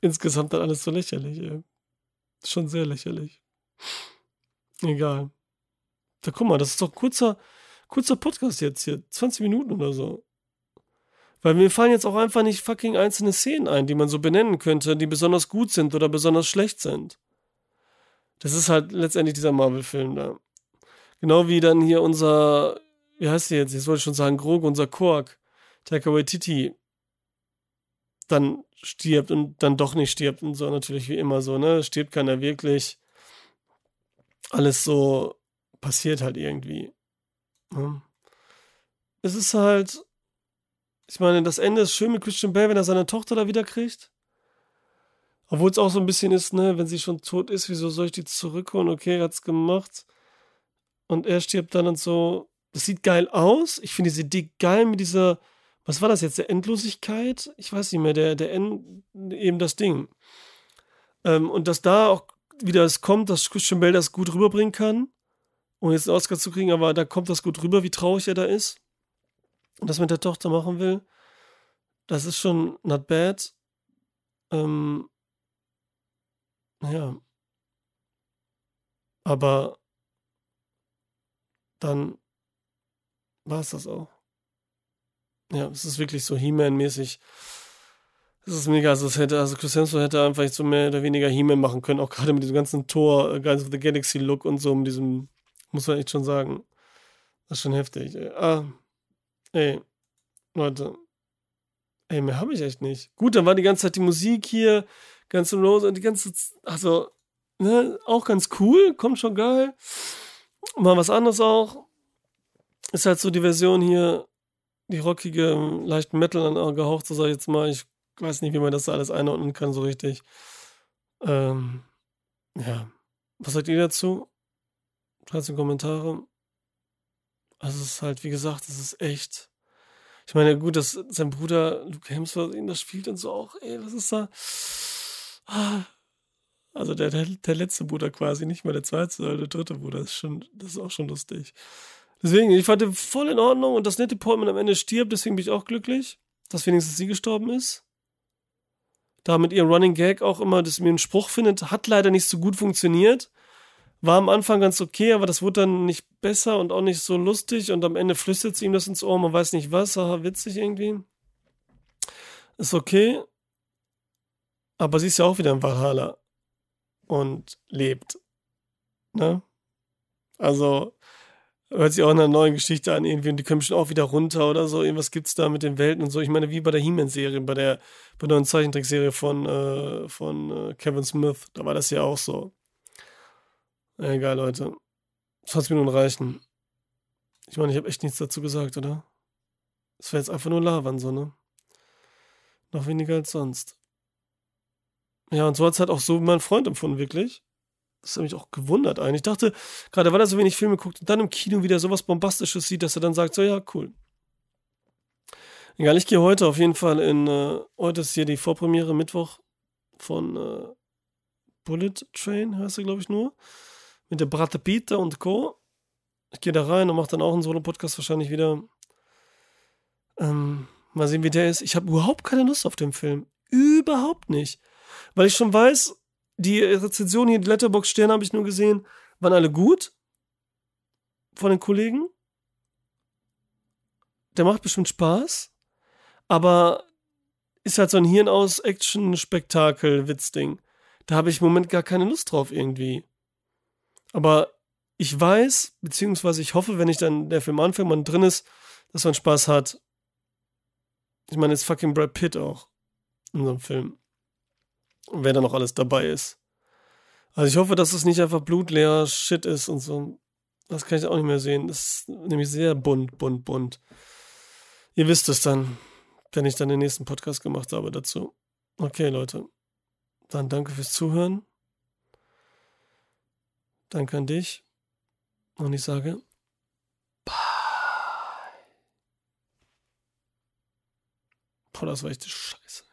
insgesamt 0.00 0.52
dann 0.52 0.62
alles 0.62 0.82
so 0.82 0.90
lächerlich. 0.90 1.38
Ey. 1.38 1.62
Schon 2.44 2.68
sehr 2.68 2.86
lächerlich. 2.86 3.42
Egal. 4.82 5.30
Da 6.22 6.30
guck 6.30 6.48
mal, 6.48 6.58
das 6.58 6.70
ist 6.70 6.80
doch 6.80 6.88
ein 6.88 6.94
kurzer, 6.94 7.38
kurzer 7.88 8.16
Podcast 8.16 8.60
jetzt 8.60 8.84
hier. 8.84 9.02
20 9.10 9.40
Minuten 9.42 9.72
oder 9.72 9.92
so. 9.92 10.24
Weil 11.42 11.54
mir 11.54 11.70
fallen 11.70 11.92
jetzt 11.92 12.04
auch 12.04 12.16
einfach 12.16 12.42
nicht 12.42 12.62
fucking 12.62 12.96
einzelne 12.96 13.32
Szenen 13.32 13.68
ein, 13.68 13.86
die 13.86 13.94
man 13.94 14.08
so 14.08 14.18
benennen 14.18 14.58
könnte, 14.58 14.96
die 14.96 15.06
besonders 15.06 15.48
gut 15.48 15.70
sind 15.70 15.94
oder 15.94 16.08
besonders 16.08 16.46
schlecht 16.46 16.80
sind. 16.80 17.18
Das 18.40 18.52
ist 18.52 18.68
halt 18.68 18.92
letztendlich 18.92 19.34
dieser 19.34 19.52
Marvel-Film 19.52 20.16
da. 20.16 20.38
Genau 21.20 21.48
wie 21.48 21.60
dann 21.60 21.80
hier 21.80 22.02
unser, 22.02 22.80
wie 23.18 23.28
heißt 23.28 23.50
der 23.50 23.58
jetzt? 23.58 23.72
Jetzt 23.72 23.86
wollte 23.86 23.98
ich 23.98 24.04
schon 24.04 24.14
sagen, 24.14 24.36
Grogu, 24.36 24.66
unser 24.66 24.86
Kork, 24.86 25.38
Taika 25.84 26.12
Waititi, 26.12 26.74
dann 28.28 28.64
stirbt 28.74 29.30
und 29.30 29.60
dann 29.62 29.76
doch 29.76 29.94
nicht 29.94 30.10
stirbt 30.10 30.42
und 30.42 30.54
so 30.54 30.70
natürlich 30.70 31.08
wie 31.08 31.18
immer 31.18 31.42
so, 31.42 31.58
ne? 31.58 31.82
Stirbt 31.82 32.12
keiner 32.12 32.40
wirklich. 32.40 32.98
Alles 34.50 34.84
so 34.84 35.36
passiert 35.80 36.20
halt 36.20 36.36
irgendwie. 36.36 36.92
Ne? 37.70 38.00
Es 39.22 39.34
ist 39.34 39.54
halt, 39.54 40.04
ich 41.10 41.20
meine, 41.20 41.42
das 41.42 41.58
Ende 41.58 41.82
ist 41.82 41.94
schön 41.94 42.12
mit 42.12 42.22
Christian 42.22 42.52
Bale, 42.52 42.68
wenn 42.68 42.76
er 42.76 42.84
seine 42.84 43.06
Tochter 43.06 43.34
da 43.34 43.46
wieder 43.46 43.64
kriegt. 43.64 44.10
Obwohl 45.48 45.70
es 45.70 45.78
auch 45.78 45.88
so 45.88 45.98
ein 45.98 46.06
bisschen 46.06 46.32
ist, 46.32 46.52
ne, 46.52 46.76
wenn 46.76 46.86
sie 46.86 46.98
schon 46.98 47.22
tot 47.22 47.48
ist, 47.50 47.70
wieso 47.70 47.88
soll 47.88 48.06
ich 48.06 48.12
die 48.12 48.24
zurückholen? 48.24 48.90
Okay, 48.90 49.16
er 49.16 49.24
hat's 49.24 49.40
gemacht. 49.40 50.04
Und 51.06 51.26
er 51.26 51.40
stirbt 51.40 51.74
dann 51.74 51.86
und 51.86 51.98
so. 51.98 52.50
Das 52.72 52.84
sieht 52.84 53.02
geil 53.02 53.26
aus. 53.28 53.78
Ich 53.78 53.94
finde 53.94 54.10
diese 54.10 54.20
Idee 54.20 54.50
geil 54.58 54.84
mit 54.84 55.00
dieser, 55.00 55.38
was 55.86 56.02
war 56.02 56.10
das 56.10 56.20
jetzt, 56.20 56.36
der 56.36 56.50
Endlosigkeit? 56.50 57.50
Ich 57.56 57.72
weiß 57.72 57.90
nicht 57.92 58.02
mehr, 58.02 58.12
der, 58.12 58.34
der 58.34 58.52
End, 58.52 59.02
eben 59.14 59.58
das 59.58 59.76
Ding. 59.76 60.08
Ähm, 61.24 61.48
und 61.50 61.68
dass 61.68 61.80
da 61.80 62.08
auch 62.08 62.24
wieder 62.62 62.84
es 62.84 63.00
kommt, 63.00 63.30
dass 63.30 63.48
Christian 63.48 63.80
Bale 63.80 63.92
das 63.92 64.12
gut 64.12 64.34
rüberbringen 64.34 64.72
kann, 64.72 65.08
um 65.78 65.90
jetzt 65.90 66.06
einen 66.06 66.16
Oscar 66.16 66.38
zu 66.38 66.50
kriegen, 66.50 66.70
aber 66.70 66.92
da 66.92 67.06
kommt 67.06 67.30
das 67.30 67.42
gut 67.42 67.62
rüber, 67.62 67.82
wie 67.82 67.90
traurig 67.90 68.28
er 68.28 68.34
da 68.34 68.44
ist 68.44 68.78
das 69.80 70.00
mit 70.00 70.10
der 70.10 70.20
Tochter 70.20 70.50
machen 70.50 70.78
will, 70.78 71.00
das 72.06 72.24
ist 72.24 72.38
schon 72.38 72.78
not 72.82 73.06
bad. 73.06 73.54
Ähm, 74.50 75.08
ja. 76.82 77.20
Aber 79.24 79.78
dann 81.80 82.18
war 83.44 83.60
es 83.60 83.70
das 83.70 83.86
auch. 83.86 84.08
Ja, 85.52 85.68
es 85.68 85.84
ist 85.84 85.98
wirklich 85.98 86.24
so 86.24 86.36
He-Man-mäßig. 86.36 87.20
Es 88.46 88.54
ist 88.54 88.68
mega, 88.68 88.90
also 88.90 89.06
es 89.06 89.18
hätte, 89.18 89.38
also 89.38 89.56
Chris 89.56 89.74
Hemsworth 89.74 90.04
hätte 90.04 90.24
einfach 90.24 90.48
so 90.48 90.64
mehr 90.64 90.88
oder 90.88 91.02
weniger 91.02 91.28
He-Man 91.28 91.60
machen 91.60 91.82
können, 91.82 92.00
auch 92.00 92.10
gerade 92.10 92.32
mit 92.32 92.42
diesem 92.42 92.54
ganzen 92.54 92.86
Tor, 92.86 93.34
äh, 93.34 93.40
Guys 93.40 93.62
of 93.62 93.68
the 93.70 93.78
Galaxy 93.78 94.18
Look 94.18 94.44
und 94.44 94.58
so, 94.58 94.74
mit 94.74 94.86
diesem, 94.86 95.28
muss 95.72 95.86
man 95.86 95.98
echt 95.98 96.10
schon 96.10 96.24
sagen. 96.24 96.64
Das 97.48 97.58
ist 97.58 97.62
schon 97.62 97.74
heftig. 97.74 98.16
Ah, 98.36 98.64
Ey, 99.52 99.80
Leute. 100.54 100.94
Ey, 102.08 102.20
mehr 102.22 102.40
habe 102.40 102.54
ich 102.54 102.60
echt 102.60 102.80
nicht. 102.80 103.14
Gut, 103.16 103.34
dann 103.34 103.46
war 103.46 103.54
die 103.54 103.62
ganze 103.62 103.82
Zeit 103.82 103.96
die 103.96 104.00
Musik 104.00 104.46
hier, 104.46 104.86
ganz 105.28 105.52
im 105.52 105.60
Rose 105.62 105.88
und 105.88 105.96
die 105.96 106.00
ganze, 106.00 106.32
also, 106.62 107.10
ne, 107.58 107.98
auch 108.06 108.24
ganz 108.24 108.48
cool, 108.60 108.94
kommt 108.94 109.18
schon 109.18 109.34
geil. 109.34 109.74
Mal 110.76 110.96
was 110.96 111.10
anderes 111.10 111.40
auch. 111.40 111.86
Ist 112.92 113.06
halt 113.06 113.20
so 113.20 113.30
die 113.30 113.40
Version 113.40 113.82
hier, 113.82 114.26
die 114.88 114.98
rockige, 114.98 115.54
leicht 115.84 116.14
Metal 116.14 116.56
angehaucht, 116.56 117.06
so 117.06 117.14
sag 117.14 117.26
ich 117.26 117.32
jetzt 117.32 117.48
mal. 117.48 117.68
Ich 117.68 117.84
weiß 118.18 118.42
nicht, 118.42 118.54
wie 118.54 118.58
man 118.58 118.72
das 118.72 118.88
alles 118.88 119.10
einordnen 119.10 119.52
kann, 119.52 119.72
so 119.72 119.82
richtig. 119.82 120.22
Ähm, 121.22 121.84
ja. 122.56 122.90
Was 123.38 123.52
sagt 123.52 123.68
ihr 123.68 123.78
dazu? 123.78 124.28
13 125.26 125.56
Kommentare. 125.56 126.22
Also 127.58 127.80
es 127.80 127.92
ist 127.92 128.02
halt, 128.02 128.24
wie 128.24 128.30
gesagt, 128.30 128.68
es 128.68 128.78
ist 128.78 129.00
echt. 129.00 129.50
Ich 130.26 130.34
meine, 130.34 130.58
gut, 130.58 130.76
dass 130.76 130.92
sein 131.08 131.30
Bruder 131.30 131.84
Luke 131.86 132.14
Hemsworth 132.14 132.54
ihn 132.54 132.66
das 132.66 132.80
spielt 132.80 133.08
und 133.08 133.16
so 133.16 133.32
auch, 133.32 133.54
ey, 133.60 133.82
was 133.82 133.92
ist 133.94 134.12
da? 134.12 134.28
Ah. 135.46 135.84
Also 136.74 136.94
der, 136.94 137.10
der, 137.10 137.24
der 137.24 137.54
letzte 137.54 137.84
Bruder 137.84 138.10
quasi, 138.10 138.46
nicht 138.46 138.64
mal 138.64 138.72
der 138.72 138.82
zweite, 138.82 139.12
sondern 139.12 139.38
der 139.38 139.48
dritte 139.48 139.74
Bruder. 139.74 140.00
Das 140.00 140.08
ist 140.08 140.14
schon, 140.14 140.44
das 140.52 140.72
ist 140.72 140.78
auch 140.78 140.90
schon 140.90 141.08
lustig. 141.08 141.54
Deswegen, 142.22 142.50
ich 142.50 142.64
fand 142.64 142.82
den 142.82 142.92
voll 142.92 143.28
in 143.28 143.38
Ordnung 143.38 143.74
und 143.74 143.86
dass 143.86 143.98
Nette 143.98 144.16
Portman 144.16 144.48
am 144.48 144.56
Ende 144.56 144.76
stirbt, 144.76 145.12
deswegen 145.12 145.36
bin 145.36 145.42
ich 145.42 145.50
auch 145.50 145.64
glücklich, 145.64 146.18
dass 146.48 146.66
wenigstens 146.66 146.96
sie 146.96 147.06
gestorben 147.06 147.50
ist. 147.50 147.84
Da 149.24 149.38
mit 149.38 149.52
ihrem 149.52 149.68
Running 149.68 149.94
Gag 149.94 150.22
auch 150.22 150.40
immer, 150.40 150.62
dass 150.62 150.80
mir 150.80 150.88
einen 150.88 150.98
Spruch 150.98 151.28
findet, 151.28 151.70
hat 151.70 151.86
leider 151.86 152.10
nicht 152.10 152.26
so 152.26 152.38
gut 152.38 152.56
funktioniert. 152.56 153.30
War 154.00 154.18
am 154.18 154.28
Anfang 154.28 154.60
ganz 154.60 154.80
okay, 154.80 155.12
aber 155.12 155.26
das 155.26 155.42
wurde 155.42 155.62
dann 155.62 155.84
nicht 155.84 156.06
besser 156.20 156.58
und 156.58 156.70
auch 156.70 156.80
nicht 156.80 157.00
so 157.00 157.16
lustig 157.16 157.72
und 157.72 157.84
am 157.84 157.96
Ende 157.96 158.14
flüstert 158.14 158.56
sie 158.56 158.66
ihm 158.66 158.72
das 158.72 158.86
ins 158.86 159.02
Ohr, 159.02 159.18
man 159.18 159.32
weiß 159.32 159.52
nicht 159.52 159.72
was, 159.72 159.96
haha, 159.96 160.22
witzig 160.22 160.56
irgendwie. 160.56 161.00
Ist 162.58 162.74
okay. 162.74 163.22
Aber 164.78 165.00
sie 165.00 165.08
ist 165.08 165.18
ja 165.18 165.24
auch 165.24 165.38
wieder 165.38 165.52
in 165.52 165.62
Valhalla 165.62 166.18
und 167.06 167.58
lebt. 167.68 168.18
Ne? 169.14 169.42
Also, 170.38 170.94
hört 171.70 171.92
sich 171.92 172.04
auch 172.04 172.10
in 172.10 172.18
einer 172.18 172.28
neuen 172.28 172.54
Geschichte 172.54 172.94
an, 172.94 173.04
irgendwie, 173.04 173.30
und 173.30 173.36
die 173.38 173.44
kommen 173.44 173.60
schon 173.60 173.76
auch 173.76 173.90
wieder 173.90 174.04
runter 174.04 174.48
oder 174.48 174.68
so. 174.68 174.82
Irgendwas 174.82 175.10
gibt's 175.10 175.34
da 175.34 175.48
mit 175.48 175.62
den 175.62 175.78
Welten 175.78 176.02
und 176.04 176.10
so. 176.10 176.20
Ich 176.20 176.28
meine, 176.28 176.50
wie 176.50 176.60
bei 176.60 176.70
der 176.70 176.80
He-Man-Serie, 176.80 177.40
bei 177.40 177.54
der, 177.54 177.80
bei 178.18 178.26
der 178.26 178.36
neuen 178.36 178.44
Zeichentrickserie 178.44 179.12
von, 179.12 179.46
äh, 179.46 180.08
von 180.08 180.70
äh, 180.70 180.74
Kevin 180.74 181.04
Smith, 181.04 181.46
da 181.54 181.64
war 181.64 181.74
das 181.74 181.90
ja 181.90 182.02
auch 182.02 182.18
so. 182.18 182.52
Egal, 183.98 184.36
Leute. 184.36 184.76
20 185.46 185.70
Minuten 185.70 185.88
reichen. 185.88 186.40
Ich 187.50 187.56
meine, 187.56 187.72
ich 187.72 187.76
habe 187.76 187.88
echt 187.88 188.02
nichts 188.02 188.18
dazu 188.18 188.40
gesagt, 188.40 188.76
oder? 188.76 189.04
Es 189.98 190.12
wäre 190.12 190.20
jetzt 190.20 190.30
einfach 190.30 190.50
nur 190.50 190.62
Lavern, 190.62 190.98
so, 191.00 191.10
ne? 191.10 191.32
Noch 192.70 192.86
weniger 192.86 193.16
als 193.16 193.32
sonst. 193.32 193.76
Ja, 195.32 195.48
und 195.48 195.56
so 195.56 195.66
hat 195.66 195.74
es 195.74 195.80
halt 195.80 195.90
auch 195.90 196.00
so 196.00 196.20
mein 196.20 196.40
Freund 196.40 196.66
empfunden, 196.68 196.98
wirklich. 196.98 197.42
Das 198.02 198.16
hat 198.16 198.22
mich 198.22 198.34
auch 198.34 198.50
gewundert 198.52 199.00
eigentlich. 199.00 199.16
Ich 199.16 199.22
dachte, 199.22 199.52
gerade 199.90 200.12
weil 200.12 200.20
er 200.20 200.26
so 200.26 200.38
wenig 200.38 200.54
Filme 200.54 200.76
guckt 200.76 201.00
und 201.00 201.10
dann 201.10 201.20
im 201.20 201.30
Kino 201.30 201.62
wieder 201.64 201.80
sowas 201.80 202.04
Bombastisches 202.04 202.68
sieht, 202.68 202.82
dass 202.84 202.96
er 202.96 203.00
dann 203.00 203.14
sagt, 203.14 203.34
so 203.34 203.42
ja, 203.42 203.60
cool. 203.74 203.92
Egal, 205.76 205.96
ich 205.96 206.06
gehe 206.06 206.20
heute 206.20 206.46
auf 206.46 206.58
jeden 206.58 206.74
Fall 206.74 207.00
in, 207.00 207.26
äh, 207.26 207.60
heute 207.76 208.02
ist 208.02 208.14
hier 208.14 208.24
die 208.24 208.36
Vorpremiere 208.36 208.94
Mittwoch 208.94 209.40
von 209.98 210.36
äh, 210.36 210.68
Bullet 211.64 211.94
Train, 212.12 212.58
heißt 212.58 212.78
er, 212.78 212.84
glaube 212.84 213.00
ich, 213.00 213.08
nur. 213.08 213.34
Mit 214.08 214.20
der 214.20 214.26
Brate 214.26 214.58
Pita 214.58 214.96
und 214.96 215.18
Co. 215.18 215.58
Ich 216.30 216.40
gehe 216.40 216.52
da 216.52 216.66
rein 216.66 216.90
und 216.90 216.96
mache 216.96 217.08
dann 217.08 217.22
auch 217.22 217.32
einen 217.32 217.42
Solo-Podcast 217.42 217.98
wahrscheinlich 217.98 218.30
wieder. 218.30 218.62
Ähm, 220.18 220.68
mal 220.92 221.08
sehen, 221.08 221.22
wie 221.22 221.30
der 221.30 221.48
ist. 221.48 221.62
Ich 221.62 221.76
habe 221.76 221.88
überhaupt 221.88 222.24
keine 222.24 222.44
Lust 222.44 222.66
auf 222.66 222.76
den 222.76 222.92
Film. 222.92 223.26
Überhaupt 223.50 224.30
nicht. 224.30 224.60
Weil 225.14 225.26
ich 225.26 225.34
schon 225.34 225.52
weiß, 225.52 225.96
die 226.36 226.62
Rezensionen 226.62 227.28
hier, 227.28 227.38
die 227.38 227.48
Letterbox-Sterne 227.48 228.12
habe 228.12 228.24
ich 228.24 228.32
nur 228.32 228.44
gesehen, 228.44 228.86
waren 229.20 229.32
alle 229.32 229.50
gut. 229.50 229.92
Von 231.34 231.50
den 231.50 231.60
Kollegen. 231.60 232.08
Der 234.36 234.44
macht 234.44 234.62
bestimmt 234.62 234.88
Spaß. 234.88 235.52
Aber 236.28 236.84
ist 237.64 237.78
halt 237.78 237.90
so 237.90 237.96
ein 237.96 238.04
Hirn 238.04 238.28
aus 238.28 238.58
Action-Spektakel-Witzding. 238.58 240.60
Da 241.06 241.16
habe 241.16 241.30
ich 241.30 241.40
im 241.40 241.46
Moment 241.46 241.68
gar 241.68 241.82
keine 241.82 242.04
Lust 242.04 242.32
drauf 242.32 242.52
irgendwie. 242.52 243.04
Aber 244.12 244.52
ich 244.96 245.18
weiß, 245.18 245.76
beziehungsweise 245.80 246.42
ich 246.42 246.54
hoffe, 246.54 246.78
wenn 246.78 246.88
ich 246.88 246.96
dann 246.96 247.30
der 247.30 247.40
Film 247.40 247.60
anfängt, 247.60 247.88
man 247.88 248.04
drin 248.04 248.22
ist, 248.22 248.46
dass 248.92 249.04
man 249.04 249.14
Spaß 249.14 249.48
hat. 249.48 249.80
Ich 251.30 251.36
meine, 251.36 251.52
jetzt 251.52 251.64
fucking 251.64 251.94
Brad 251.94 252.14
Pitt 252.14 252.36
auch 252.36 252.68
in 253.32 253.44
so 253.44 253.50
einem 253.50 253.60
Film. 253.60 253.98
Und 255.08 255.24
wer 255.24 255.32
da 255.32 255.40
noch 255.40 255.54
alles 255.54 255.74
dabei 255.74 256.06
ist. 256.06 256.38
Also 257.34 257.48
ich 257.48 257.56
hoffe, 257.56 257.76
dass 257.76 257.92
es 257.92 258.04
nicht 258.04 258.20
einfach 258.20 258.40
blutleer 258.40 259.06
Shit 259.06 259.46
ist 259.46 259.68
und 259.68 259.78
so. 259.78 260.18
Das 260.68 260.84
kann 260.84 260.98
ich 260.98 261.06
auch 261.06 261.16
nicht 261.16 261.24
mehr 261.24 261.38
sehen. 261.38 261.68
Das 261.68 261.78
ist 262.00 262.08
nämlich 262.08 262.50
sehr 262.50 262.74
bunt, 262.74 263.16
bunt, 263.18 263.44
bunt. 263.44 263.80
Ihr 264.94 265.06
wisst 265.06 265.28
es 265.28 265.42
dann, 265.42 265.78
wenn 266.32 266.44
ich 266.44 266.56
dann 266.56 266.68
den 266.68 266.80
nächsten 266.80 267.04
Podcast 267.04 267.42
gemacht 267.42 267.72
habe 267.72 267.90
dazu. 267.90 268.34
Okay, 268.76 269.08
Leute. 269.08 269.46
Dann 270.28 270.48
danke 270.48 270.72
fürs 270.72 270.92
Zuhören. 270.92 271.46
Danke 273.90 274.18
an 274.18 274.26
dich. 274.26 274.64
Und 275.54 275.72
ich 275.72 275.82
sage, 275.82 276.22
bye. 277.24 277.34
Boah, 281.72 281.86
das 281.86 282.02
war 282.02 282.10
echt 282.10 282.28
Scheiße. 282.28 282.87